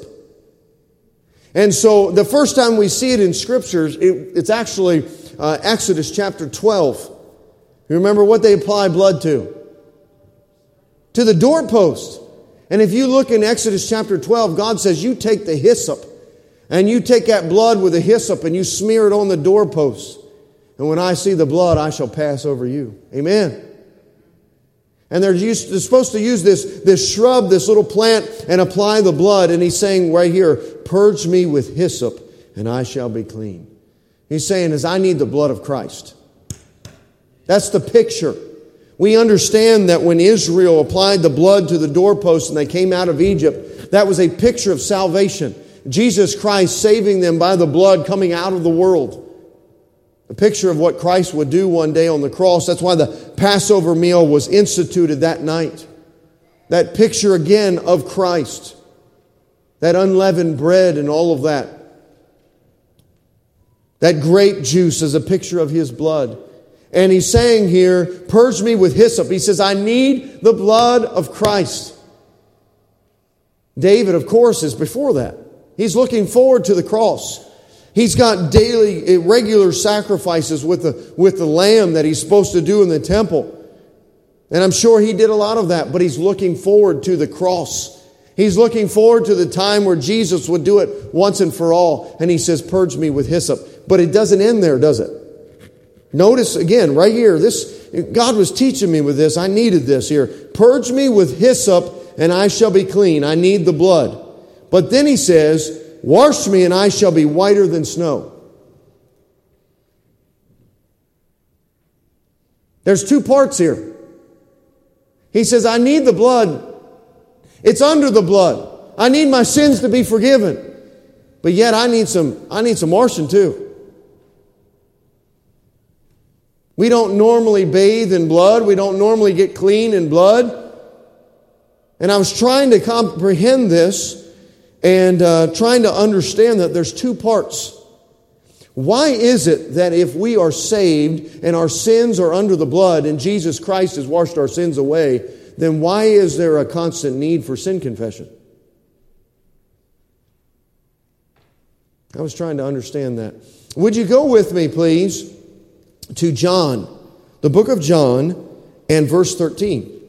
And 1.55 1.73
so 1.73 2.11
the 2.11 2.25
first 2.25 2.55
time 2.55 2.77
we 2.77 2.87
see 2.87 3.13
it 3.13 3.19
in 3.19 3.33
scriptures, 3.33 3.95
it, 3.95 4.37
it's 4.37 4.49
actually 4.49 5.07
uh, 5.39 5.57
Exodus 5.61 6.11
chapter 6.11 6.47
12. 6.47 7.17
You 7.89 7.95
remember 7.95 8.23
what 8.23 8.43
they 8.43 8.53
apply 8.53 8.89
blood 8.89 9.21
to? 9.23 9.55
To 11.13 11.23
the 11.23 11.33
doorpost. 11.33 12.21
And 12.69 12.81
if 12.81 12.93
you 12.93 13.07
look 13.07 13.31
in 13.31 13.43
Exodus 13.43 13.89
chapter 13.89 14.17
12, 14.17 14.55
God 14.55 14.79
says, 14.79 15.03
You 15.03 15.15
take 15.15 15.45
the 15.45 15.55
hyssop, 15.55 16.05
and 16.69 16.87
you 16.87 16.99
take 16.99 17.25
that 17.25 17.49
blood 17.49 17.81
with 17.81 17.93
the 17.93 18.01
hyssop, 18.01 18.43
and 18.43 18.55
you 18.55 18.63
smear 18.63 19.07
it 19.07 19.13
on 19.13 19.27
the 19.27 19.37
doorpost. 19.37 20.19
And 20.77 20.87
when 20.87 20.99
I 20.99 21.15
see 21.15 21.33
the 21.33 21.47
blood, 21.47 21.79
I 21.79 21.89
shall 21.89 22.07
pass 22.07 22.45
over 22.45 22.67
you. 22.67 23.01
Amen. 23.13 23.68
And 25.11 25.23
they're, 25.23 25.33
used, 25.33 25.71
they're 25.71 25.79
supposed 25.79 26.11
to 26.11 26.19
use 26.19 26.43
this, 26.43 26.81
this 26.81 27.13
shrub, 27.13 27.49
this 27.49 27.67
little 27.67 27.83
plant, 27.83 28.29
and 28.47 28.61
apply 28.61 29.01
the 29.01 29.11
blood. 29.11 29.49
And 29.49 29.61
he's 29.61 29.77
saying 29.77 30.13
right 30.13 30.31
here, 30.31 30.55
Purge 30.85 31.27
me 31.27 31.45
with 31.45 31.75
hyssop, 31.75 32.19
and 32.55 32.69
I 32.69 32.83
shall 32.83 33.09
be 33.09 33.23
clean. 33.23 33.75
He's 34.27 34.45
saying, 34.45 34.71
As 34.71 34.85
I 34.85 34.99
need 34.99 35.19
the 35.19 35.25
blood 35.25 35.51
of 35.51 35.63
Christ. 35.63 36.15
That's 37.47 37.69
the 37.69 37.79
picture. 37.79 38.35
We 38.99 39.17
understand 39.17 39.89
that 39.89 40.01
when 40.01 40.19
Israel 40.19 40.81
applied 40.81 41.21
the 41.21 41.29
blood 41.29 41.69
to 41.69 41.77
the 41.77 41.87
doorpost 41.87 42.49
and 42.49 42.57
they 42.57 42.65
came 42.65 42.93
out 42.93 43.09
of 43.09 43.21
Egypt, 43.21 43.91
that 43.91 44.05
was 44.05 44.19
a 44.19 44.29
picture 44.29 44.71
of 44.71 44.81
salvation. 44.81 45.55
Jesus 45.87 46.39
Christ 46.39 46.81
saving 46.81 47.21
them 47.21 47.39
by 47.39 47.55
the 47.55 47.65
blood 47.65 48.05
coming 48.05 48.33
out 48.33 48.53
of 48.53 48.61
the 48.61 48.69
world 48.69 49.28
a 50.29 50.33
picture 50.33 50.69
of 50.69 50.77
what 50.77 50.99
Christ 50.99 51.33
would 51.33 51.49
do 51.49 51.67
one 51.67 51.91
day 51.91 52.07
on 52.07 52.21
the 52.21 52.29
cross. 52.29 52.67
That's 52.67 52.81
why 52.81 52.95
the 52.95 53.33
Passover 53.35 53.95
meal 53.95 54.27
was 54.27 54.47
instituted 54.47 55.21
that 55.21 55.41
night. 55.41 55.87
That 56.69 56.93
picture 56.93 57.33
again 57.33 57.79
of 57.79 58.07
Christ, 58.07 58.75
that 59.79 59.95
unleavened 59.95 60.57
bread 60.57 60.97
and 60.97 61.09
all 61.09 61.33
of 61.33 61.41
that. 61.43 61.67
That 63.99 64.21
grape 64.21 64.63
juice 64.63 65.01
is 65.01 65.15
a 65.15 65.19
picture 65.19 65.59
of 65.59 65.71
his 65.71 65.91
blood. 65.91 66.37
And 66.93 67.11
he's 67.11 67.29
saying 67.29 67.69
here, 67.69 68.05
purge 68.05 68.61
me 68.61 68.75
with 68.75 68.95
hyssop. 68.95 69.29
He 69.29 69.39
says, 69.39 69.59
I 69.59 69.73
need 69.73 70.41
the 70.41 70.53
blood 70.53 71.03
of 71.05 71.31
Christ. 71.31 71.95
David, 73.77 74.13
of 74.13 74.27
course, 74.27 74.61
is 74.61 74.75
before 74.75 75.15
that. 75.15 75.37
He's 75.75 75.95
looking 75.95 76.27
forward 76.27 76.65
to 76.65 76.75
the 76.75 76.83
cross. 76.83 77.48
He's 77.93 78.15
got 78.15 78.51
daily, 78.51 79.05
eh, 79.07 79.17
regular 79.21 79.71
sacrifices 79.71 80.63
with 80.63 80.83
the, 80.83 81.13
with 81.17 81.37
the 81.37 81.45
lamb 81.45 81.93
that 81.93 82.05
he's 82.05 82.19
supposed 82.19 82.53
to 82.53 82.61
do 82.61 82.83
in 82.83 82.89
the 82.89 82.99
temple. 82.99 83.55
And 84.51 84.63
I'm 84.63 84.71
sure 84.71 84.99
he 84.99 85.13
did 85.13 85.29
a 85.29 85.35
lot 85.35 85.57
of 85.57 85.69
that, 85.69 85.91
but 85.91 86.01
he's 86.01 86.17
looking 86.17 86.55
forward 86.55 87.03
to 87.03 87.15
the 87.15 87.27
cross. 87.27 87.95
He's 88.35 88.57
looking 88.57 88.87
forward 88.87 89.25
to 89.25 89.35
the 89.35 89.45
time 89.45 89.85
where 89.85 89.95
Jesus 89.95 90.47
would 90.47 90.63
do 90.63 90.79
it 90.79 91.13
once 91.13 91.41
and 91.41 91.53
for 91.53 91.73
all. 91.73 92.15
And 92.19 92.31
he 92.31 92.37
says, 92.37 92.61
Purge 92.61 92.95
me 92.95 93.09
with 93.09 93.27
hyssop. 93.27 93.59
But 93.87 93.99
it 93.99 94.13
doesn't 94.13 94.39
end 94.39 94.63
there, 94.63 94.79
does 94.79 94.99
it? 94.99 95.11
Notice 96.13 96.55
again, 96.55 96.95
right 96.95 97.13
here, 97.13 97.37
this, 97.37 97.89
God 98.13 98.35
was 98.35 98.51
teaching 98.51 98.91
me 98.91 99.01
with 99.01 99.17
this. 99.17 99.37
I 99.37 99.47
needed 99.47 99.85
this 99.85 100.09
here. 100.09 100.27
Purge 100.27 100.91
me 100.91 101.09
with 101.09 101.39
hyssop 101.39 101.99
and 102.17 102.31
I 102.31 102.47
shall 102.47 102.71
be 102.71 102.83
clean. 102.83 103.23
I 103.23 103.35
need 103.35 103.65
the 103.65 103.73
blood. 103.73 104.25
But 104.71 104.89
then 104.89 105.05
he 105.05 105.17
says, 105.17 105.78
Wash 106.01 106.47
me 106.47 106.63
and 106.65 106.73
I 106.73 106.89
shall 106.89 107.11
be 107.11 107.25
whiter 107.25 107.67
than 107.67 107.85
snow. 107.85 108.39
There's 112.83 113.07
two 113.07 113.21
parts 113.21 113.57
here. 113.57 113.95
He 115.31 115.43
says, 115.43 115.65
I 115.65 115.77
need 115.77 116.05
the 116.05 116.13
blood. 116.13 116.65
It's 117.63 117.81
under 117.81 118.09
the 118.09 118.21
blood. 118.21 118.93
I 118.97 119.09
need 119.09 119.27
my 119.27 119.43
sins 119.43 119.81
to 119.81 119.89
be 119.89 120.03
forgiven. 120.03 120.65
But 121.41 121.53
yet 121.53 121.73
I 121.73 121.87
need 121.87 122.07
some, 122.07 122.47
I 122.49 122.61
need 122.61 122.77
some 122.77 122.89
washing 122.89 123.27
too. 123.27 123.67
We 126.75 126.89
don't 126.89 127.17
normally 127.17 127.65
bathe 127.65 128.13
in 128.13 128.27
blood. 128.27 128.65
We 128.65 128.75
don't 128.75 128.97
normally 128.97 129.33
get 129.33 129.53
clean 129.53 129.93
in 129.93 130.09
blood. 130.09 130.55
And 131.99 132.11
I 132.11 132.17
was 132.17 132.37
trying 132.37 132.71
to 132.71 132.79
comprehend 132.79 133.69
this 133.69 134.18
and 134.83 135.21
uh, 135.21 135.53
trying 135.53 135.83
to 135.83 135.93
understand 135.93 136.59
that 136.59 136.73
there's 136.73 136.93
two 136.93 137.13
parts. 137.13 137.75
Why 138.73 139.09
is 139.09 139.47
it 139.47 139.73
that 139.73 139.91
if 139.91 140.15
we 140.15 140.37
are 140.37 140.51
saved 140.51 141.43
and 141.43 141.55
our 141.55 141.67
sins 141.67 142.19
are 142.19 142.33
under 142.33 142.55
the 142.55 142.65
blood 142.65 143.05
and 143.05 143.19
Jesus 143.19 143.59
Christ 143.59 143.97
has 143.97 144.07
washed 144.07 144.37
our 144.37 144.47
sins 144.47 144.77
away, 144.77 145.17
then 145.57 145.81
why 145.81 146.05
is 146.05 146.37
there 146.37 146.59
a 146.59 146.65
constant 146.65 147.17
need 147.17 147.43
for 147.43 147.57
sin 147.57 147.81
confession? 147.81 148.29
I 152.17 152.21
was 152.21 152.33
trying 152.33 152.57
to 152.57 152.65
understand 152.65 153.19
that. 153.19 153.35
Would 153.75 153.95
you 153.95 154.05
go 154.05 154.25
with 154.25 154.53
me, 154.53 154.67
please, 154.67 155.31
to 156.15 156.31
John, 156.31 156.87
the 157.41 157.49
book 157.49 157.67
of 157.67 157.81
John, 157.81 158.47
and 158.89 159.07
verse 159.07 159.37
13? 159.37 159.99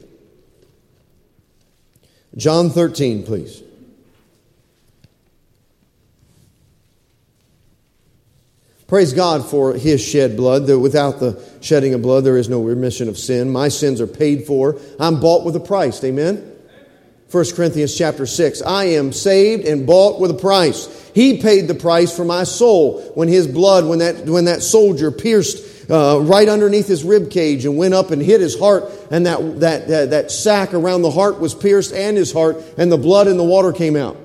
John 2.37 2.69
13, 2.69 3.23
please. 3.23 3.61
Praise 8.91 9.13
God 9.13 9.49
for 9.49 9.73
his 9.73 10.05
shed 10.05 10.35
blood. 10.35 10.67
That 10.67 10.77
without 10.77 11.21
the 11.21 11.41
shedding 11.61 11.93
of 11.93 12.01
blood, 12.01 12.25
there 12.25 12.35
is 12.35 12.49
no 12.49 12.61
remission 12.61 13.07
of 13.07 13.17
sin. 13.17 13.49
My 13.49 13.69
sins 13.69 14.01
are 14.01 14.05
paid 14.05 14.45
for. 14.45 14.81
I'm 14.99 15.21
bought 15.21 15.45
with 15.45 15.55
a 15.55 15.61
price. 15.61 16.03
Amen? 16.03 16.53
1 17.31 17.45
Corinthians 17.55 17.97
chapter 17.97 18.25
6. 18.25 18.61
I 18.63 18.83
am 18.83 19.13
saved 19.13 19.65
and 19.65 19.87
bought 19.87 20.19
with 20.19 20.31
a 20.31 20.33
price. 20.33 21.09
He 21.15 21.41
paid 21.41 21.69
the 21.69 21.73
price 21.73 22.13
for 22.13 22.25
my 22.25 22.43
soul 22.43 23.01
when 23.15 23.29
his 23.29 23.47
blood, 23.47 23.85
when 23.85 23.99
that, 23.99 24.25
when 24.25 24.43
that 24.43 24.61
soldier 24.61 25.09
pierced 25.09 25.89
uh, 25.89 26.19
right 26.23 26.49
underneath 26.49 26.87
his 26.89 27.05
rib 27.05 27.31
cage 27.31 27.63
and 27.63 27.77
went 27.77 27.93
up 27.93 28.11
and 28.11 28.21
hit 28.21 28.41
his 28.41 28.59
heart, 28.59 28.91
and 29.09 29.25
that, 29.25 29.61
that, 29.61 29.87
that, 29.87 30.09
that 30.09 30.31
sack 30.31 30.73
around 30.73 31.03
the 31.03 31.11
heart 31.11 31.39
was 31.39 31.55
pierced 31.55 31.93
and 31.93 32.17
his 32.17 32.33
heart, 32.33 32.57
and 32.77 32.91
the 32.91 32.97
blood 32.97 33.27
and 33.27 33.39
the 33.39 33.45
water 33.45 33.71
came 33.71 33.95
out. 33.95 34.17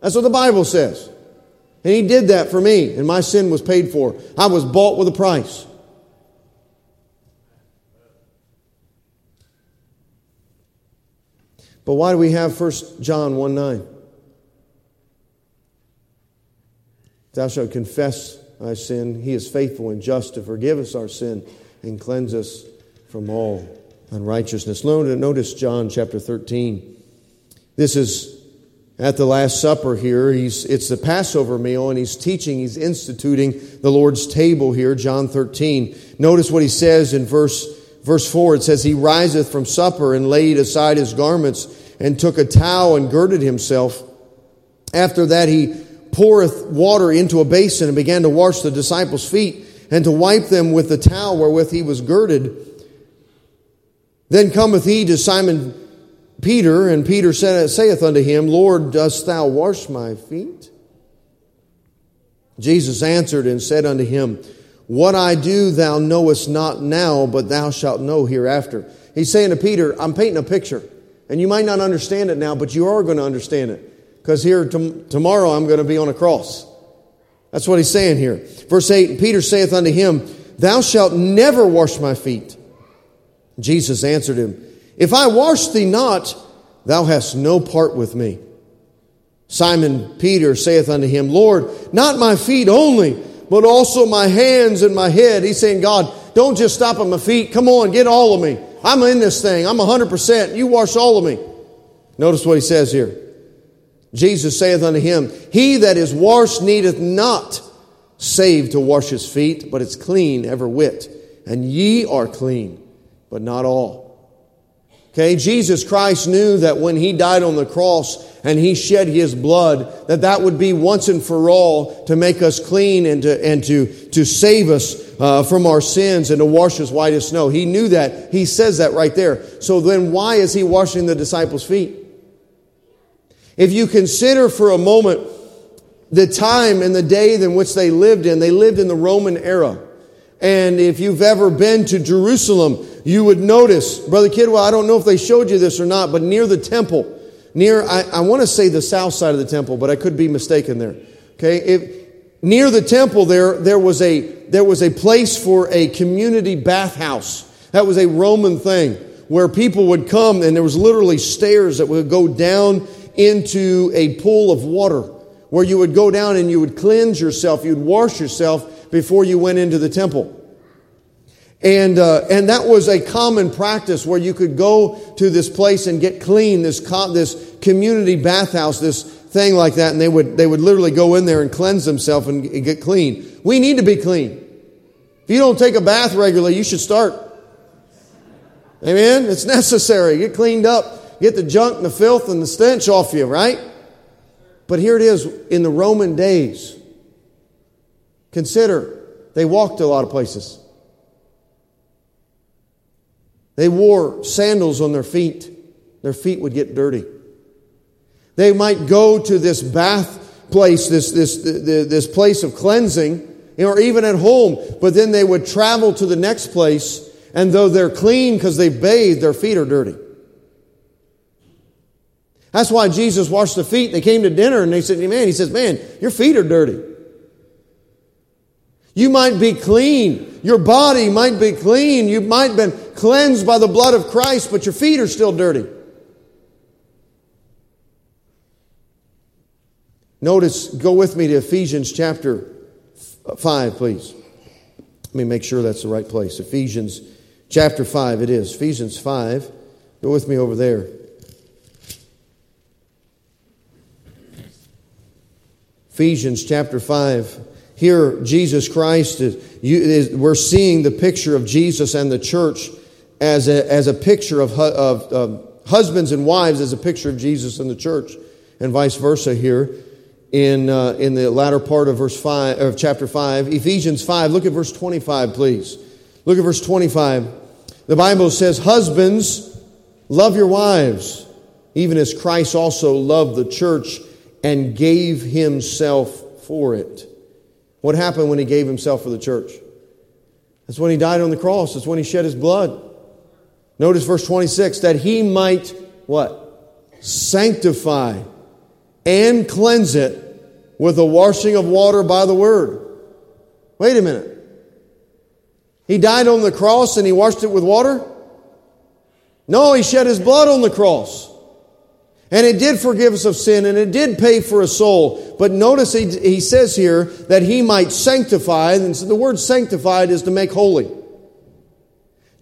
That's 0.00 0.14
what 0.14 0.22
the 0.22 0.30
Bible 0.30 0.64
says. 0.64 1.10
And 1.86 1.94
he 1.94 2.02
did 2.02 2.26
that 2.30 2.50
for 2.50 2.60
me, 2.60 2.96
and 2.96 3.06
my 3.06 3.20
sin 3.20 3.48
was 3.48 3.62
paid 3.62 3.90
for. 3.90 4.20
I 4.36 4.48
was 4.48 4.64
bought 4.64 4.98
with 4.98 5.06
a 5.06 5.12
price. 5.12 5.64
But 11.84 11.94
why 11.94 12.10
do 12.10 12.18
we 12.18 12.32
have 12.32 12.60
1 12.60 12.72
John 13.00 13.36
1 13.36 13.54
9? 13.54 13.86
Thou 17.34 17.46
shalt 17.46 17.70
confess 17.70 18.36
thy 18.58 18.74
sin. 18.74 19.22
He 19.22 19.32
is 19.32 19.48
faithful 19.48 19.90
and 19.90 20.02
just 20.02 20.34
to 20.34 20.42
forgive 20.42 20.80
us 20.80 20.96
our 20.96 21.06
sin 21.06 21.46
and 21.84 22.00
cleanse 22.00 22.34
us 22.34 22.64
from 23.10 23.30
all 23.30 23.64
unrighteousness. 24.10 24.82
Notice 24.82 25.54
John 25.54 25.88
chapter 25.88 26.18
13. 26.18 27.00
This 27.76 27.94
is 27.94 28.35
at 28.98 29.16
the 29.16 29.26
Last 29.26 29.60
Supper 29.60 29.96
here. 29.96 30.32
He's, 30.32 30.64
it's 30.64 30.88
the 30.88 30.96
Passover 30.96 31.58
meal, 31.58 31.90
and 31.90 31.98
he's 31.98 32.16
teaching, 32.16 32.58
he's 32.58 32.76
instituting 32.76 33.60
the 33.82 33.90
Lord's 33.90 34.26
table 34.26 34.72
here, 34.72 34.94
John 34.94 35.28
13. 35.28 35.96
Notice 36.18 36.50
what 36.50 36.62
he 36.62 36.68
says 36.68 37.12
in 37.12 37.26
verse, 37.26 37.66
verse 38.02 38.30
4. 38.30 38.56
It 38.56 38.62
says, 38.62 38.82
He 38.82 38.94
riseth 38.94 39.50
from 39.50 39.66
supper 39.66 40.14
and 40.14 40.30
laid 40.30 40.58
aside 40.58 40.96
his 40.96 41.14
garments 41.14 41.66
and 42.00 42.18
took 42.18 42.38
a 42.38 42.44
towel 42.44 42.96
and 42.96 43.10
girded 43.10 43.42
himself. 43.42 44.02
After 44.94 45.26
that, 45.26 45.48
he 45.48 45.74
poureth 46.12 46.66
water 46.66 47.12
into 47.12 47.40
a 47.40 47.44
basin 47.44 47.88
and 47.88 47.96
began 47.96 48.22
to 48.22 48.30
wash 48.30 48.60
the 48.60 48.70
disciples' 48.70 49.28
feet 49.28 49.66
and 49.90 50.04
to 50.04 50.10
wipe 50.10 50.46
them 50.46 50.72
with 50.72 50.88
the 50.88 50.98
towel 50.98 51.38
wherewith 51.38 51.70
he 51.70 51.82
was 51.82 52.00
girded. 52.00 52.56
Then 54.30 54.50
cometh 54.50 54.84
he 54.84 55.04
to 55.04 55.18
Simon 55.18 55.85
Peter, 56.42 56.88
and 56.88 57.06
Peter 57.06 57.32
saith 57.32 58.02
unto 58.02 58.22
him, 58.22 58.46
Lord, 58.48 58.92
dost 58.92 59.26
thou 59.26 59.46
wash 59.46 59.88
my 59.88 60.14
feet? 60.14 60.70
Jesus 62.58 63.02
answered 63.02 63.46
and 63.46 63.62
said 63.62 63.84
unto 63.84 64.04
him, 64.04 64.42
What 64.86 65.14
I 65.14 65.34
do 65.34 65.70
thou 65.70 65.98
knowest 65.98 66.48
not 66.48 66.82
now, 66.82 67.26
but 67.26 67.48
thou 67.48 67.70
shalt 67.70 68.00
know 68.00 68.26
hereafter. 68.26 68.90
He's 69.14 69.32
saying 69.32 69.50
to 69.50 69.56
Peter, 69.56 70.00
I'm 70.00 70.14
painting 70.14 70.36
a 70.36 70.42
picture. 70.42 70.82
And 71.28 71.40
you 71.40 71.48
might 71.48 71.64
not 71.64 71.80
understand 71.80 72.30
it 72.30 72.38
now, 72.38 72.54
but 72.54 72.74
you 72.74 72.86
are 72.86 73.02
going 73.02 73.16
to 73.16 73.24
understand 73.24 73.70
it 73.72 74.22
because 74.22 74.42
here 74.42 74.68
tomorrow 74.68 75.50
I'm 75.50 75.66
going 75.66 75.78
to 75.78 75.84
be 75.84 75.98
on 75.98 76.08
a 76.08 76.14
cross. 76.14 76.66
That's 77.50 77.66
what 77.66 77.78
he's 77.78 77.90
saying 77.90 78.18
here. 78.18 78.44
Verse 78.68 78.90
8 78.90 79.18
Peter 79.18 79.40
saith 79.40 79.72
unto 79.72 79.90
him, 79.90 80.28
Thou 80.58 80.80
shalt 80.80 81.12
never 81.12 81.66
wash 81.66 81.98
my 81.98 82.14
feet. 82.14 82.56
Jesus 83.58 84.04
answered 84.04 84.36
him, 84.36 84.62
If 84.96 85.12
I 85.12 85.26
wash 85.26 85.68
thee 85.68 85.84
not, 85.84 86.34
thou 86.84 87.04
hast 87.04 87.36
no 87.36 87.60
part 87.60 87.94
with 87.96 88.14
me. 88.14 88.38
Simon 89.48 90.18
Peter 90.18 90.56
saith 90.56 90.88
unto 90.88 91.06
him, 91.06 91.28
Lord, 91.28 91.92
not 91.92 92.18
my 92.18 92.36
feet 92.36 92.68
only, 92.68 93.22
but 93.48 93.64
also 93.64 94.06
my 94.06 94.26
hands 94.26 94.82
and 94.82 94.94
my 94.94 95.08
head. 95.08 95.44
He's 95.44 95.60
saying, 95.60 95.82
God, 95.82 96.12
don't 96.34 96.56
just 96.56 96.74
stop 96.74 96.98
at 96.98 97.06
my 97.06 97.18
feet. 97.18 97.52
Come 97.52 97.68
on, 97.68 97.92
get 97.92 98.06
all 98.06 98.34
of 98.34 98.40
me. 98.40 98.62
I'm 98.82 99.02
in 99.02 99.20
this 99.20 99.40
thing. 99.42 99.66
I'm 99.66 99.78
100%. 99.78 100.56
You 100.56 100.66
wash 100.66 100.96
all 100.96 101.18
of 101.18 101.24
me. 101.24 101.38
Notice 102.18 102.44
what 102.44 102.54
he 102.54 102.60
says 102.60 102.92
here. 102.92 103.22
Jesus 104.14 104.58
saith 104.58 104.82
unto 104.82 105.00
him, 105.00 105.30
He 105.52 105.78
that 105.78 105.96
is 105.96 106.14
washed 106.14 106.62
needeth 106.62 106.98
not 106.98 107.60
save 108.18 108.70
to 108.70 108.80
wash 108.80 109.08
his 109.08 109.30
feet, 109.30 109.70
but 109.70 109.82
it's 109.82 109.96
clean 109.96 110.44
ever 110.44 110.66
whit. 110.66 111.08
And 111.46 111.64
ye 111.64 112.06
are 112.06 112.26
clean, 112.26 112.82
but 113.30 113.42
not 113.42 113.64
all. 113.64 114.05
Okay, 115.16 115.34
Jesus 115.34 115.82
Christ 115.82 116.28
knew 116.28 116.58
that 116.58 116.76
when 116.76 116.94
he 116.94 117.14
died 117.14 117.42
on 117.42 117.56
the 117.56 117.64
cross 117.64 118.38
and 118.44 118.58
he 118.58 118.74
shed 118.74 119.08
his 119.08 119.34
blood, 119.34 120.06
that 120.08 120.20
that 120.20 120.42
would 120.42 120.58
be 120.58 120.74
once 120.74 121.08
and 121.08 121.22
for 121.22 121.48
all 121.48 122.04
to 122.04 122.16
make 122.16 122.42
us 122.42 122.60
clean 122.60 123.06
and 123.06 123.22
to, 123.22 123.42
and 123.42 123.64
to, 123.64 123.86
to 124.10 124.26
save 124.26 124.68
us 124.68 125.18
uh, 125.18 125.42
from 125.42 125.64
our 125.64 125.80
sins 125.80 126.30
and 126.30 126.40
to 126.40 126.44
wash 126.44 126.80
us 126.80 126.90
white 126.90 127.14
as 127.14 127.28
snow. 127.28 127.48
He 127.48 127.64
knew 127.64 127.88
that. 127.88 128.30
He 128.30 128.44
says 128.44 128.76
that 128.76 128.92
right 128.92 129.14
there. 129.14 129.42
So 129.62 129.80
then 129.80 130.12
why 130.12 130.34
is 130.34 130.52
he 130.52 130.62
washing 130.62 131.06
the 131.06 131.14
disciples' 131.14 131.64
feet? 131.64 131.96
If 133.56 133.72
you 133.72 133.86
consider 133.86 134.50
for 134.50 134.72
a 134.72 134.78
moment 134.78 135.26
the 136.12 136.26
time 136.26 136.82
and 136.82 136.94
the 136.94 137.02
day 137.02 137.36
in 137.36 137.54
which 137.54 137.74
they 137.74 137.90
lived 137.90 138.26
in, 138.26 138.38
they 138.38 138.50
lived 138.50 138.78
in 138.78 138.86
the 138.86 138.94
Roman 138.94 139.38
era. 139.38 139.78
And 140.42 140.78
if 140.78 141.00
you've 141.00 141.22
ever 141.22 141.48
been 141.48 141.86
to 141.86 141.98
Jerusalem, 141.98 142.86
you 143.06 143.22
would 143.22 143.38
notice, 143.38 144.00
Brother 144.00 144.28
Kidwell, 144.28 144.66
I 144.66 144.72
don't 144.72 144.88
know 144.88 144.98
if 144.98 145.04
they 145.04 145.16
showed 145.16 145.48
you 145.48 145.60
this 145.60 145.78
or 145.78 145.86
not, 145.86 146.10
but 146.10 146.22
near 146.22 146.44
the 146.44 146.56
temple, 146.56 147.20
near, 147.54 147.84
I, 147.84 148.02
I 148.12 148.20
want 148.22 148.42
to 148.42 148.48
say 148.48 148.68
the 148.68 148.82
south 148.82 149.14
side 149.14 149.32
of 149.32 149.38
the 149.38 149.46
temple, 149.46 149.76
but 149.76 149.90
I 149.90 149.94
could 149.94 150.16
be 150.16 150.26
mistaken 150.26 150.78
there. 150.78 150.96
Okay, 151.34 151.58
if, 151.58 152.42
near 152.42 152.68
the 152.68 152.82
temple 152.82 153.24
there, 153.24 153.60
there 153.60 153.78
was 153.78 154.02
a, 154.02 154.22
there 154.48 154.64
was 154.64 154.82
a 154.82 154.90
place 154.90 155.40
for 155.42 155.68
a 155.70 155.86
community 155.86 156.56
bathhouse. 156.56 157.42
That 157.70 157.86
was 157.86 157.96
a 157.96 158.08
Roman 158.08 158.58
thing 158.58 158.94
where 159.28 159.48
people 159.48 159.86
would 159.86 160.08
come 160.08 160.42
and 160.42 160.56
there 160.56 160.64
was 160.64 160.76
literally 160.76 161.18
stairs 161.18 161.78
that 161.78 161.86
would 161.86 162.10
go 162.10 162.26
down 162.26 162.88
into 163.14 163.92
a 163.94 164.16
pool 164.16 164.50
of 164.50 164.64
water 164.64 165.02
where 165.50 165.64
you 165.64 165.78
would 165.78 165.94
go 165.94 166.10
down 166.10 166.34
and 166.34 166.50
you 166.50 166.58
would 166.58 166.76
cleanse 166.76 167.20
yourself, 167.20 167.64
you'd 167.64 167.78
wash 167.78 168.18
yourself 168.18 168.90
before 168.90 169.24
you 169.24 169.38
went 169.38 169.58
into 169.58 169.78
the 169.78 169.88
temple. 169.88 170.35
And, 171.62 171.98
uh, 171.98 172.26
and 172.30 172.48
that 172.48 172.66
was 172.66 172.88
a 172.88 173.00
common 173.00 173.50
practice 173.50 174.04
where 174.04 174.18
you 174.18 174.34
could 174.34 174.56
go 174.56 175.14
to 175.16 175.30
this 175.30 175.48
place 175.48 175.86
and 175.86 176.00
get 176.00 176.20
clean, 176.20 176.62
this, 176.62 176.86
co- 176.86 177.12
this 177.12 177.56
community 177.62 178.16
bathhouse, 178.16 178.78
this 178.78 179.02
thing 179.02 179.54
like 179.54 179.74
that, 179.76 179.92
and 179.92 180.00
they 180.00 180.08
would, 180.08 180.36
they 180.36 180.46
would 180.46 180.60
literally 180.60 180.90
go 180.90 181.14
in 181.14 181.24
there 181.24 181.42
and 181.42 181.50
cleanse 181.50 181.84
themselves 181.84 182.28
and, 182.28 182.44
and 182.44 182.64
get 182.64 182.80
clean. 182.80 183.40
We 183.42 183.58
need 183.58 183.78
to 183.78 183.82
be 183.82 183.96
clean. 183.96 184.32
If 185.24 185.30
you 185.30 185.38
don't 185.38 185.58
take 185.58 185.74
a 185.74 185.80
bath 185.80 186.14
regularly, 186.14 186.56
you 186.56 186.62
should 186.62 186.80
start. 186.80 187.14
Amen? 188.82 189.24
It's 189.24 189.44
necessary. 189.44 190.18
Get 190.18 190.34
cleaned 190.34 190.66
up. 190.66 191.20
Get 191.20 191.34
the 191.34 191.42
junk 191.42 191.76
and 191.76 191.84
the 191.84 191.90
filth 191.90 192.28
and 192.28 192.42
the 192.42 192.46
stench 192.46 192.88
off 192.88 193.14
you, 193.14 193.24
right? 193.24 193.58
But 194.66 194.78
here 194.78 194.96
it 194.96 195.02
is 195.02 195.24
in 195.48 195.62
the 195.62 195.70
Roman 195.70 196.14
days. 196.14 196.76
Consider, 198.32 199.02
they 199.34 199.44
walked 199.44 199.78
to 199.78 199.84
a 199.84 199.86
lot 199.86 200.04
of 200.04 200.10
places. 200.10 200.58
They 203.56 203.68
wore 203.68 204.22
sandals 204.22 204.80
on 204.80 204.92
their 204.92 205.02
feet. 205.02 205.50
Their 206.02 206.12
feet 206.12 206.40
would 206.40 206.54
get 206.54 206.74
dirty. 206.74 207.04
They 208.36 208.52
might 208.52 208.86
go 208.86 209.18
to 209.18 209.38
this 209.38 209.62
bath 209.62 210.22
place, 210.50 210.88
this, 210.88 211.10
this, 211.10 211.42
this 211.42 212.06
place 212.06 212.42
of 212.42 212.54
cleansing, 212.54 213.26
or 213.58 213.80
even 213.80 214.04
at 214.04 214.14
home, 214.14 214.58
but 214.80 214.94
then 214.94 215.10
they 215.10 215.24
would 215.24 215.46
travel 215.46 215.92
to 215.94 216.06
the 216.06 216.16
next 216.16 216.48
place, 216.48 217.08
and 217.34 217.50
though 217.50 217.68
they're 217.68 217.90
clean 217.90 218.34
because 218.34 218.56
they've 218.56 218.80
bathed, 218.80 219.22
their 219.22 219.32
feet 219.32 219.56
are 219.56 219.64
dirty. 219.64 219.96
That's 222.52 222.70
why 222.70 222.88
Jesus 222.88 223.28
washed 223.28 223.56
the 223.56 223.64
feet. 223.64 223.92
They 223.92 224.00
came 224.00 224.22
to 224.22 224.30
dinner 224.30 224.62
and 224.62 224.72
they 224.72 224.80
said, 224.80 224.98
Man, 224.98 225.26
he 225.26 225.32
says, 225.32 225.50
Man, 225.50 225.78
your 226.00 226.10
feet 226.10 226.36
are 226.36 226.42
dirty. 226.42 226.95
You 228.96 229.10
might 229.10 229.38
be 229.38 229.52
clean. 229.52 230.40
Your 230.42 230.56
body 230.56 231.10
might 231.10 231.38
be 231.38 231.52
clean. 231.52 232.08
You 232.08 232.22
might 232.22 232.52
have 232.52 232.56
been 232.56 232.94
cleansed 232.94 233.46
by 233.46 233.58
the 233.58 233.68
blood 233.68 233.92
of 233.92 234.06
Christ, 234.06 234.50
but 234.50 234.64
your 234.64 234.72
feet 234.72 235.00
are 235.00 235.06
still 235.06 235.36
dirty. 235.36 235.66
Notice, 240.22 240.68
go 240.68 240.94
with 240.94 241.14
me 241.14 241.26
to 241.26 241.34
Ephesians 241.34 241.92
chapter 241.92 242.50
5, 243.36 243.74
please. 243.74 244.14
Let 245.04 245.14
me 245.14 245.24
make 245.24 245.44
sure 245.44 245.60
that's 245.60 245.82
the 245.82 245.88
right 245.88 246.08
place. 246.08 246.40
Ephesians 246.40 247.02
chapter 247.50 247.84
5, 247.84 248.22
it 248.22 248.30
is. 248.30 248.54
Ephesians 248.54 248.98
5. 248.98 249.52
Go 250.00 250.10
with 250.10 250.26
me 250.26 250.38
over 250.38 250.54
there. 250.54 250.86
Ephesians 255.90 256.42
chapter 256.46 256.80
5. 256.80 257.55
Here, 257.76 258.20
Jesus 258.22 258.68
Christ, 258.68 259.20
is, 259.20 259.36
is, 259.62 260.16
we're 260.16 260.34
seeing 260.34 260.82
the 260.82 260.90
picture 260.90 261.36
of 261.36 261.46
Jesus 261.46 261.94
and 261.94 262.10
the 262.10 262.18
church 262.18 262.70
as 263.20 263.48
a, 263.48 263.70
as 263.70 263.86
a 263.86 263.94
picture 263.94 264.40
of, 264.40 264.58
of, 264.58 265.46
husbands 265.66 266.12
and 266.12 266.24
wives 266.24 266.60
as 266.60 266.72
a 266.72 266.76
picture 266.76 267.10
of 267.10 267.18
Jesus 267.18 267.58
and 267.58 267.68
the 267.68 267.76
church, 267.76 268.12
and 268.60 268.72
vice 268.72 268.96
versa 268.96 269.34
here 269.34 269.74
in, 270.32 270.68
uh, 270.68 270.92
in 270.98 271.14
the 271.14 271.30
latter 271.30 271.58
part 271.58 271.88
of 271.88 271.98
verse 271.98 272.20
5 272.20 272.58
of 272.58 272.76
chapter 272.76 273.06
5 273.06 273.48
ephesians 273.48 274.04
5 274.04 274.32
look 274.32 274.44
at 274.44 274.52
verse 274.52 274.72
25 274.72 275.34
please. 275.34 275.78
Look 276.24 276.36
at 276.38 276.44
verse 276.44 276.60
25 276.60 277.32
the 277.86 277.96
bible 277.96 278.30
says 278.30 278.58
husbands 278.58 279.58
love 280.08 280.34
your 280.34 280.48
wives 280.48 281.26
even 281.74 281.96
as 281.96 282.12
christ 282.12 282.54
also 282.54 282.94
loved 282.94 283.36
the 283.36 283.44
church 283.44 284.00
and 284.42 284.76
gave 284.76 285.22
himself 285.22 286.44
for 286.46 286.74
it 286.74 287.08
what 287.86 287.94
happened 287.94 288.28
when 288.28 288.40
he 288.40 288.44
gave 288.44 288.66
himself 288.66 289.04
for 289.04 289.10
the 289.10 289.18
church? 289.18 289.52
That's 290.66 290.76
when 290.76 290.90
he 290.90 290.96
died 290.96 291.20
on 291.20 291.30
the 291.30 291.36
cross. 291.36 291.74
That's 291.74 291.86
when 291.86 291.98
he 291.98 292.02
shed 292.02 292.24
his 292.24 292.34
blood. 292.34 292.82
Notice 293.78 294.02
verse 294.02 294.26
26 294.26 294.80
that 294.80 294.96
he 294.96 295.22
might 295.22 295.72
what? 296.06 296.88
Sanctify 296.98 298.20
and 299.04 299.48
cleanse 299.48 299.94
it 299.94 300.74
with 300.80 300.96
the 300.96 301.04
washing 301.04 301.54
of 301.54 301.64
water 301.64 302.02
by 302.02 302.26
the 302.26 302.34
word. 302.34 302.88
Wait 303.78 303.96
a 303.96 304.02
minute. 304.02 304.36
He 305.86 305.98
died 305.98 306.26
on 306.26 306.42
the 306.42 306.50
cross 306.50 306.96
and 306.96 307.06
he 307.06 307.12
washed 307.12 307.44
it 307.44 307.52
with 307.52 307.62
water? 307.62 308.04
No, 309.46 309.74
he 309.74 309.84
shed 309.84 310.08
his 310.08 310.18
blood 310.18 310.48
on 310.48 310.60
the 310.60 310.70
cross. 310.70 311.32
And 312.30 312.44
it 312.44 312.58
did 312.58 312.80
forgive 312.80 313.12
us 313.12 313.24
of 313.24 313.36
sin 313.36 313.66
and 313.66 313.78
it 313.78 313.92
did 313.92 314.18
pay 314.18 314.40
for 314.40 314.60
a 314.60 314.66
soul. 314.66 315.36
But 315.38 315.52
notice 315.52 315.92
he, 315.92 316.06
he 316.18 316.40
says 316.40 316.74
here 316.74 317.04
that 317.04 317.42
he 317.42 317.62
might 317.62 317.92
sanctify, 317.92 318.72
and 318.74 318.96
so 318.96 319.06
the 319.06 319.14
word 319.14 319.38
sanctified 319.38 320.10
is 320.10 320.22
to 320.22 320.30
make 320.30 320.52
holy. 320.52 320.90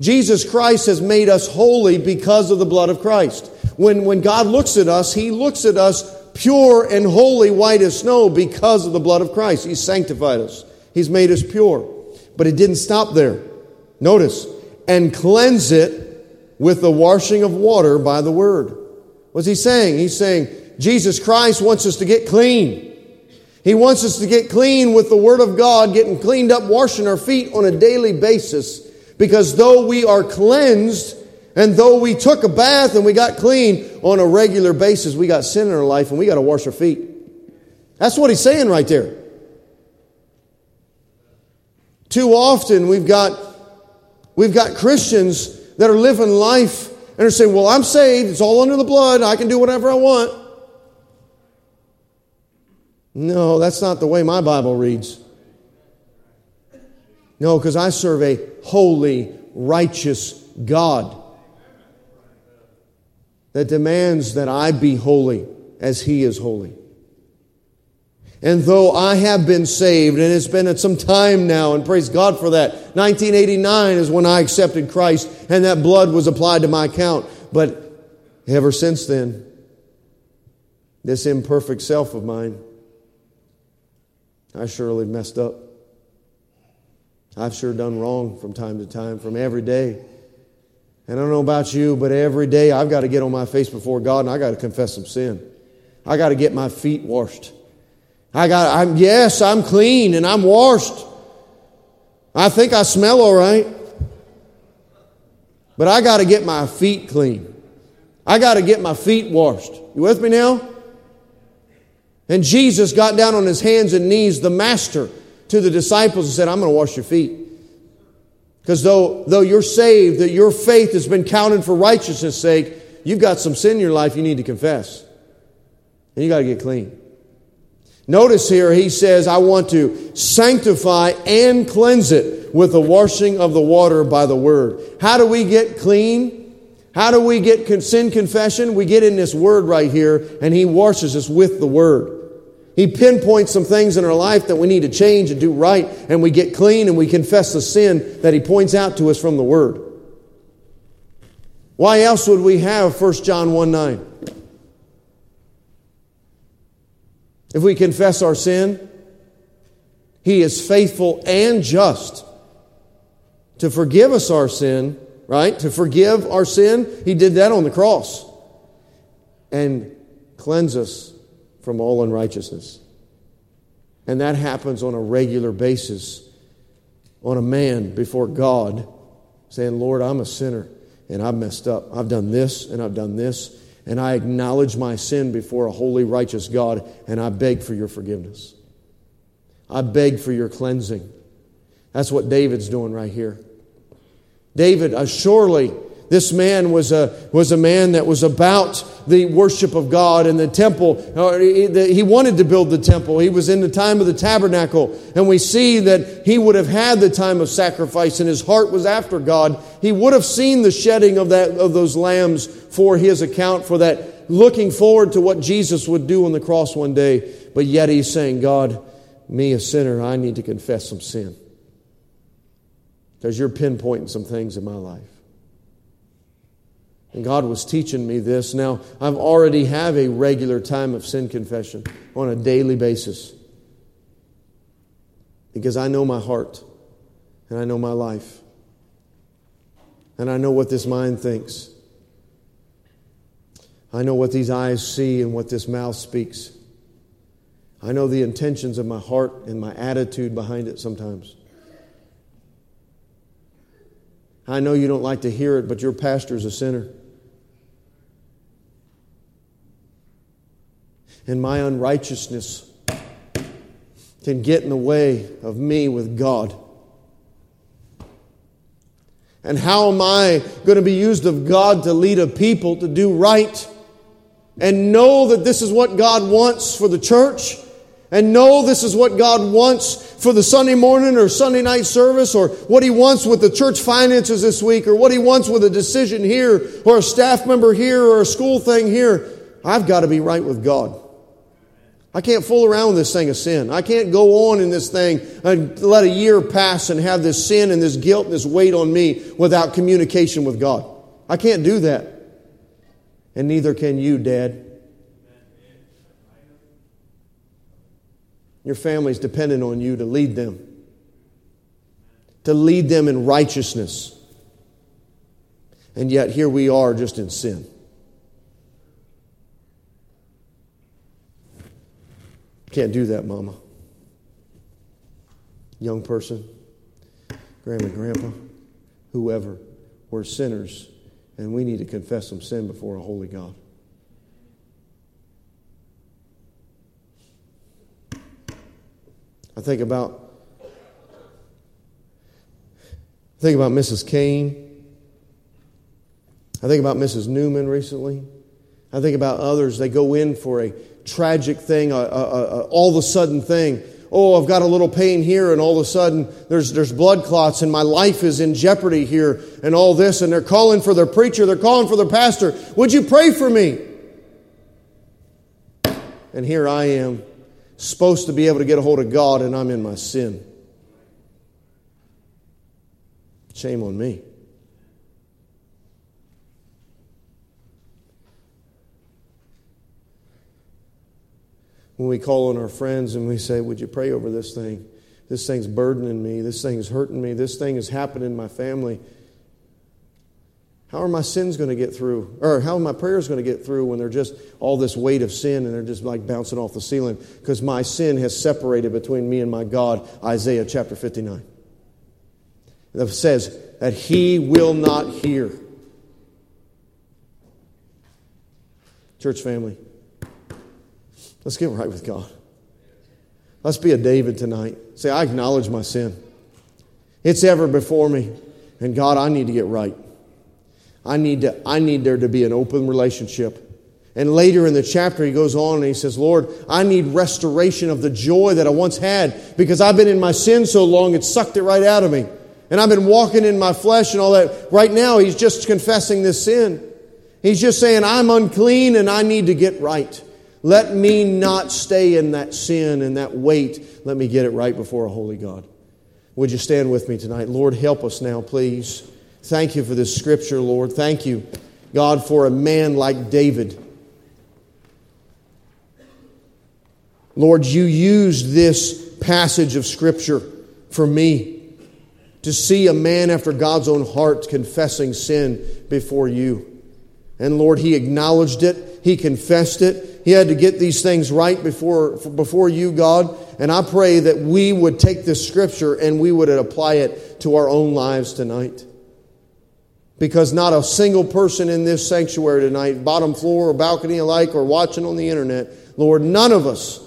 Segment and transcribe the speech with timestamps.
[0.01, 3.47] Jesus Christ has made us holy because of the blood of Christ.
[3.76, 8.01] When, when God looks at us, he looks at us pure and holy, white as
[8.01, 9.66] snow because of the blood of Christ.
[9.66, 10.64] He's sanctified us,
[10.95, 11.91] He's made us pure.
[12.37, 13.43] But it didn't stop there.
[14.01, 14.47] Notice,
[14.89, 18.84] and cleanse it with the washing of water by the word.
[19.35, 19.99] What's he saying?
[19.99, 20.47] He's saying
[20.78, 22.97] Jesus Christ wants us to get clean.
[23.64, 27.09] He wants us to get clean with the Word of God, getting cleaned up, washing
[27.09, 28.78] our feet on a daily basis.
[29.18, 31.16] Because though we are cleansed,
[31.57, 35.26] and though we took a bath and we got clean on a regular basis, we
[35.26, 37.01] got sin in our life and we got to wash our feet.
[37.99, 39.16] That's what he's saying right there.
[42.09, 43.37] Too often we've got,
[44.37, 48.29] we've got Christians that are living life and they're saying, Well, I'm saved.
[48.29, 49.23] It's all under the blood.
[49.23, 50.33] I can do whatever I want.
[53.15, 55.21] No, that's not the way my Bible reads.
[57.39, 60.33] No, because I serve a holy, righteous
[60.65, 61.23] God
[63.53, 65.47] that demands that I be holy
[65.81, 66.73] as He is holy.
[68.45, 72.11] And though I have been saved, and it's been at some time now, and praise
[72.11, 72.73] God for that.
[72.95, 77.25] 1989 is when I accepted Christ, and that blood was applied to my account.
[77.55, 77.91] But
[78.47, 79.51] ever since then,
[81.03, 82.63] this imperfect self of mine,
[84.55, 85.55] I surely messed up.
[87.39, 90.05] I've sure done wrong from time to time, from every day.
[91.09, 93.47] And I don't know about you, but every day I've got to get on my
[93.47, 95.51] face before God and I got to confess some sin.
[96.05, 97.53] I got to get my feet washed.
[98.35, 101.07] I got, I'm, yes, I'm clean and I'm washed.
[102.35, 103.66] I think I smell all right.
[105.78, 107.55] But I got to get my feet clean.
[108.26, 109.72] I got to get my feet washed.
[109.95, 110.68] You with me now?
[112.28, 115.11] And Jesus got down on his hands and knees, the master,
[115.49, 117.39] to the disciples and said, I'm going to wash your feet.
[118.62, 122.74] Because though, though you're saved, that your faith has been counted for righteousness' sake,
[123.05, 125.05] you've got some sin in your life you need to confess.
[126.16, 126.99] And you got to get clean.
[128.07, 133.53] Notice here, he says, I want to sanctify and cleanse it with the washing of
[133.53, 134.81] the water by the word.
[135.01, 136.55] How do we get clean?
[136.95, 138.75] How do we get sin confession?
[138.75, 142.25] We get in this word right here, and he washes us with the word.
[142.77, 145.87] He pinpoints some things in our life that we need to change and do right,
[146.09, 149.21] and we get clean and we confess the sin that He points out to us
[149.21, 149.81] from the Word.
[151.77, 154.07] Why else would we have 1 John 1 9?
[157.55, 158.91] If we confess our sin,
[160.23, 162.27] He is faithful and just
[163.59, 164.99] to forgive us our sin,
[165.29, 165.59] right?
[165.61, 167.03] To forgive our sin.
[167.05, 168.31] He did that on the cross.
[169.53, 169.97] And
[170.37, 171.13] cleanse us
[171.63, 172.81] from all unrighteousness.
[174.07, 176.29] And that happens on a regular basis
[177.23, 178.87] on a man before God
[179.49, 180.69] saying, Lord, I'm a sinner
[181.09, 181.97] and I've messed up.
[181.97, 183.57] I've done this and I've done this.
[183.87, 187.89] And I acknowledge my sin before a holy, righteous God and I beg for your
[187.89, 188.55] forgiveness.
[189.68, 191.12] I beg for your cleansing.
[191.93, 193.39] That's what David's doing right here.
[194.57, 195.72] David, uh, surely
[196.15, 200.37] this man was a, was a man that was about the worship of God in
[200.37, 201.05] the temple.
[201.19, 203.19] Uh, he wanted to build the temple.
[203.19, 204.97] He was in the time of the tabernacle.
[205.17, 208.71] And we see that he would have had the time of sacrifice and his heart
[208.71, 209.61] was after God.
[209.83, 213.79] He would have seen the shedding of, that, of those lambs for his account, for
[213.79, 217.35] that, looking forward to what Jesus would do on the cross one day.
[217.57, 218.81] But yet he's saying, God,
[219.29, 221.35] me a sinner, I need to confess some sin.
[223.19, 225.14] Because you're pinpointing some things in my life.
[227.15, 228.55] And God was teaching me this.
[228.55, 231.85] Now, I've already have a regular time of sin confession
[232.17, 233.33] on a daily basis.
[235.53, 236.62] Because I know my heart
[237.49, 238.41] and I know my life.
[240.19, 241.71] And I know what this mind thinks.
[243.93, 246.51] I know what these eyes see and what this mouth speaks.
[247.81, 251.37] I know the intentions of my heart and my attitude behind it sometimes.
[254.49, 256.89] I know you don't like to hear it, but your pastor is a sinner.
[261.27, 262.70] And my unrighteousness
[264.25, 266.55] can get in the way of me with God.
[269.43, 272.89] And how am I going to be used of God to lead a people to
[272.89, 273.70] do right
[274.59, 277.57] and know that this is what God wants for the church?
[278.11, 282.35] And know this is what God wants for the Sunday morning or Sunday night service
[282.35, 285.64] or what He wants with the church finances this week or what He wants with
[285.64, 289.29] a decision here or a staff member here or a school thing here.
[289.64, 291.04] I've got to be right with God.
[292.15, 293.71] I can't fool around with this thing of sin.
[293.71, 297.45] I can't go on in this thing and let a year pass and have this
[297.45, 300.87] sin and this guilt and this weight on me without communication with God.
[301.29, 302.07] I can't do that.
[303.35, 304.65] And neither can you, Dad.
[308.62, 310.85] Your family's dependent on you to lead them,
[312.45, 314.17] to lead them in righteousness.
[315.97, 317.67] And yet, here we are just in sin.
[322.75, 323.55] Can't do that, Mama.
[325.79, 326.45] Young person,
[327.62, 328.31] grandma, grandpa,
[329.12, 329.59] whoever,
[330.11, 330.89] we're sinners,
[331.39, 333.55] and we need to confess some sin before a holy God.
[339.57, 340.33] I think about
[343.39, 344.05] I think about Mrs.
[344.05, 344.85] Kane.
[346.61, 347.29] I think about Mrs.
[347.29, 348.25] Newman recently.
[348.93, 349.79] I think about others.
[349.79, 350.72] They go in for a
[351.05, 353.83] tragic thing, a, a, a, all of a sudden thing.
[354.11, 357.25] Oh, I've got a little pain here, and all of a sudden there's, there's blood
[357.25, 360.23] clots, and my life is in jeopardy here, and all this.
[360.23, 362.55] And they're calling for their preacher, they're calling for their pastor.
[362.77, 363.79] Would you pray for me?
[366.33, 367.23] And here I am,
[367.77, 370.45] supposed to be able to get a hold of God, and I'm in my sin.
[373.55, 374.21] Shame on me.
[381.97, 384.87] When we call on our friends and we say, Would you pray over this thing?
[385.29, 386.43] This thing's burdening me.
[386.43, 387.33] This thing's hurting me.
[387.33, 389.01] This thing is happening in my family.
[390.89, 392.39] How are my sins going to get through?
[392.41, 395.23] Or how are my prayers going to get through when they're just all this weight
[395.23, 397.19] of sin and they're just like bouncing off the ceiling?
[397.41, 400.09] Because my sin has separated between me and my God.
[400.23, 401.43] Isaiah chapter 59.
[402.95, 405.51] It says that he will not hear.
[409.19, 409.77] Church family,
[411.45, 412.31] Let's get right with God.
[413.63, 414.77] Let's be a David tonight.
[414.97, 416.17] Say, I acknowledge my sin.
[417.23, 418.31] It's ever before me.
[418.81, 419.97] And God, I need to get right.
[421.07, 423.61] I need, to, I need there to be an open relationship.
[424.17, 427.91] And later in the chapter, he goes on and he says, Lord, I need restoration
[427.91, 431.15] of the joy that I once had because I've been in my sin so long,
[431.15, 432.27] it sucked it right out of me.
[432.71, 434.73] And I've been walking in my flesh and all that.
[434.73, 436.91] Right now, he's just confessing this sin.
[437.43, 440.23] He's just saying, I'm unclean and I need to get right.
[440.65, 444.01] Let me not stay in that sin and that weight.
[444.07, 445.69] Let me get it right before a holy God.
[446.37, 447.51] Would you stand with me tonight?
[447.51, 449.07] Lord, help us now, please.
[449.43, 450.95] Thank you for this scripture, Lord.
[450.95, 451.47] Thank you,
[451.93, 453.79] God, for a man like David.
[457.37, 460.41] Lord, you used this passage of scripture
[460.91, 461.75] for me
[462.41, 466.83] to see a man after God's own heart confessing sin before you.
[467.39, 471.62] And Lord, he acknowledged it, he confessed it, he had to get these things right
[471.62, 473.37] before, before you, God.
[473.59, 477.57] And I pray that we would take this scripture and we would apply it to
[477.57, 478.87] our own lives tonight.
[480.18, 484.64] Because not a single person in this sanctuary tonight, bottom floor or balcony alike, or
[484.64, 485.68] watching on the internet,
[485.99, 487.07] Lord, none of us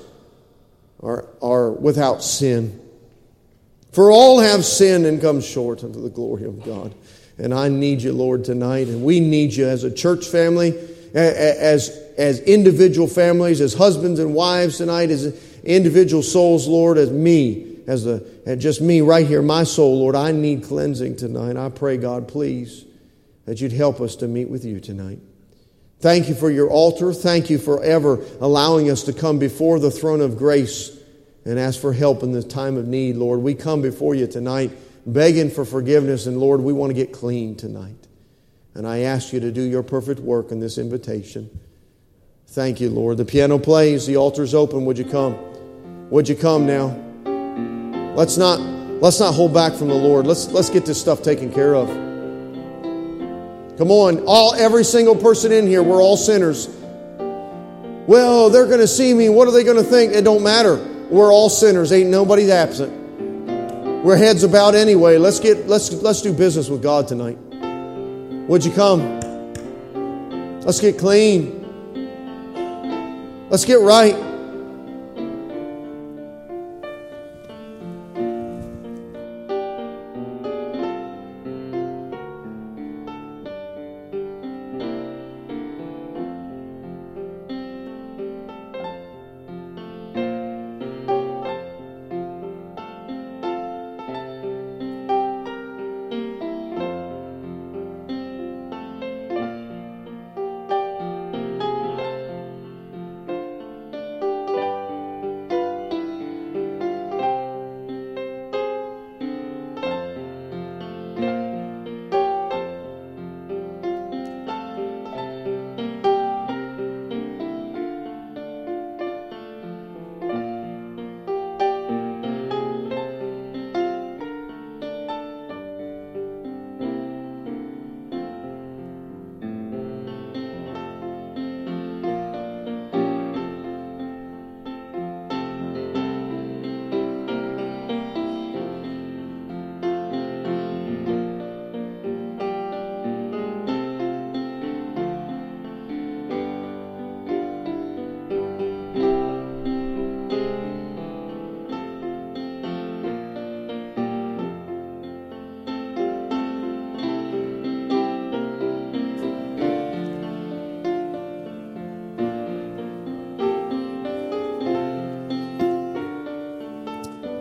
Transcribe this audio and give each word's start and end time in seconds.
are, 1.02 1.28
are 1.42 1.72
without 1.72 2.24
sin. 2.24 2.80
For 3.94 4.12
all 4.12 4.42
have 4.42 4.64
sinned 4.64 5.08
and 5.08 5.20
come 5.20 5.42
short 5.42 5.84
unto 5.84 6.00
the 6.02 6.10
glory 6.10 6.44
of 6.44 6.64
God. 6.64 6.94
And 7.40 7.52
I 7.52 7.70
need 7.70 8.04
you, 8.04 8.14
Lord, 8.14 8.44
tonight. 8.44 8.88
And 8.88 9.04
we 9.04 9.20
need 9.20 9.54
you 9.54 9.68
as 9.68 9.84
a 9.84 9.92
church 9.92 10.28
family, 10.28 10.78
as, 11.16 11.98
as 12.18 12.40
individual 12.42 13.08
families, 13.08 13.62
as 13.62 13.74
husbands 13.74 14.20
and 14.20 14.34
wives 14.34 14.78
tonight, 14.78 15.10
as 15.12 15.26
individual 15.64 16.24
souls, 16.24 16.68
Lord, 16.68 16.98
as 16.98 17.12
me, 17.12 17.78
as 17.88 18.04
the, 18.04 18.28
and 18.46 18.60
just 18.60 18.82
me 18.82 19.02
right 19.02 19.26
here, 19.26 19.42
my 19.42 19.64
soul, 19.64 20.00
Lord. 20.00 20.16
I 20.16 20.32
need 20.32 20.64
cleansing 20.64 21.18
tonight. 21.18 21.56
I 21.56 21.70
pray, 21.70 21.98
God, 21.98 22.28
please, 22.28 22.86
that 23.46 23.62
you'd 23.62 23.72
help 23.72 24.02
us 24.02 24.16
to 24.18 24.28
meet 24.28 24.50
with 24.50 24.66
you 24.66 24.80
tonight. 24.80 25.20
Thank 26.00 26.30
you 26.30 26.36
for 26.36 26.50
your 26.50 26.70
altar. 26.70 27.14
Thank 27.14 27.50
you 27.50 27.58
for 27.58 27.84
ever 27.84 28.24
allowing 28.40 28.90
us 28.90 29.04
to 29.04 29.14
come 29.14 29.40
before 29.40 29.80
the 29.80 29.92
throne 29.92 30.22
of 30.22 30.38
grace 30.38 30.96
and 31.46 31.58
ask 31.58 31.80
for 31.80 31.94
help 31.94 32.24
in 32.24 32.34
this 32.34 32.46
time 32.46 32.78
of 32.78 32.88
need, 32.88 33.16
Lord. 33.16 33.42
We 33.42 33.54
come 33.56 33.82
before 33.82 34.16
you 34.16 34.28
tonight 34.28 34.72
begging 35.08 35.50
for 35.50 35.64
forgiveness, 35.64 36.26
and 36.28 36.38
Lord, 36.38 36.62
we 36.62 36.74
want 36.74 36.90
to 36.90 36.94
get 36.94 37.14
clean 37.14 37.56
tonight. 37.56 37.96
And 38.74 38.86
I 38.86 39.00
ask 39.00 39.34
you 39.34 39.40
to 39.40 39.52
do 39.52 39.62
your 39.62 39.82
perfect 39.82 40.20
work 40.20 40.52
in 40.52 40.60
this 40.60 40.78
invitation. 40.78 41.50
Thank 42.48 42.80
you, 42.80 42.90
Lord. 42.90 43.18
The 43.18 43.26
piano 43.26 43.60
plays, 43.60 44.08
the 44.08 44.18
altar's 44.18 44.56
open. 44.56 44.86
Would 44.86 44.98
you 44.98 45.06
come? 45.06 45.38
Would 46.10 46.30
you 46.30 46.36
come 46.36 46.66
now? 46.66 46.96
Let's 48.16 48.38
not 48.38 48.60
let's 49.02 49.20
not 49.20 49.34
hold 49.34 49.54
back 49.54 49.74
from 49.74 49.90
the 49.90 49.96
Lord. 49.96 50.26
Let's 50.26 50.48
let's 50.48 50.70
get 50.70 50.86
this 50.86 51.00
stuff 51.00 51.22
taken 51.22 51.52
care 51.52 51.76
of. 51.76 51.88
Come 53.78 53.92
on, 53.92 54.24
all 54.26 54.56
every 54.56 54.84
single 54.84 55.16
person 55.16 55.52
in 55.52 55.68
here, 55.68 55.84
we're 55.84 56.02
all 56.02 56.18
sinners. 56.18 56.68
Well, 58.08 58.50
they're 58.50 58.66
going 58.66 58.80
to 58.80 58.88
see 58.88 59.14
me. 59.14 59.28
What 59.28 59.48
are 59.48 59.52
they 59.52 59.66
going 59.66 59.78
to 59.78 59.84
think? 59.84 60.14
It 60.14 60.24
don't 60.24 60.42
matter. 60.42 60.78
We're 61.10 61.32
all 61.32 61.50
sinners. 61.50 61.92
Ain't 61.92 62.10
nobody 62.10 62.50
absent. 62.50 62.94
We're 64.04 64.16
heads 64.16 64.44
about 64.44 64.74
anyway. 64.74 65.18
Let's 65.18 65.42
get 65.42 65.68
let's 65.68 65.92
let's 65.92 66.22
do 66.22 66.32
business 66.32 66.70
with 66.70 66.82
God 66.82 67.10
tonight. 67.10 67.38
Would 68.48 68.64
you 68.64 68.72
come? 68.72 69.20
Let's 70.62 70.80
get 70.80 70.98
clean. 70.98 71.57
Let's 73.50 73.64
get 73.64 73.80
right. 73.80 74.27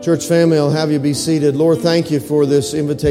Church 0.06 0.26
family, 0.26 0.56
I'll 0.56 0.70
have 0.70 0.92
you 0.92 1.00
be 1.00 1.14
seated. 1.14 1.56
Lord, 1.56 1.80
thank 1.80 2.12
you 2.12 2.20
for 2.20 2.46
this 2.46 2.74
invitation. 2.74 3.04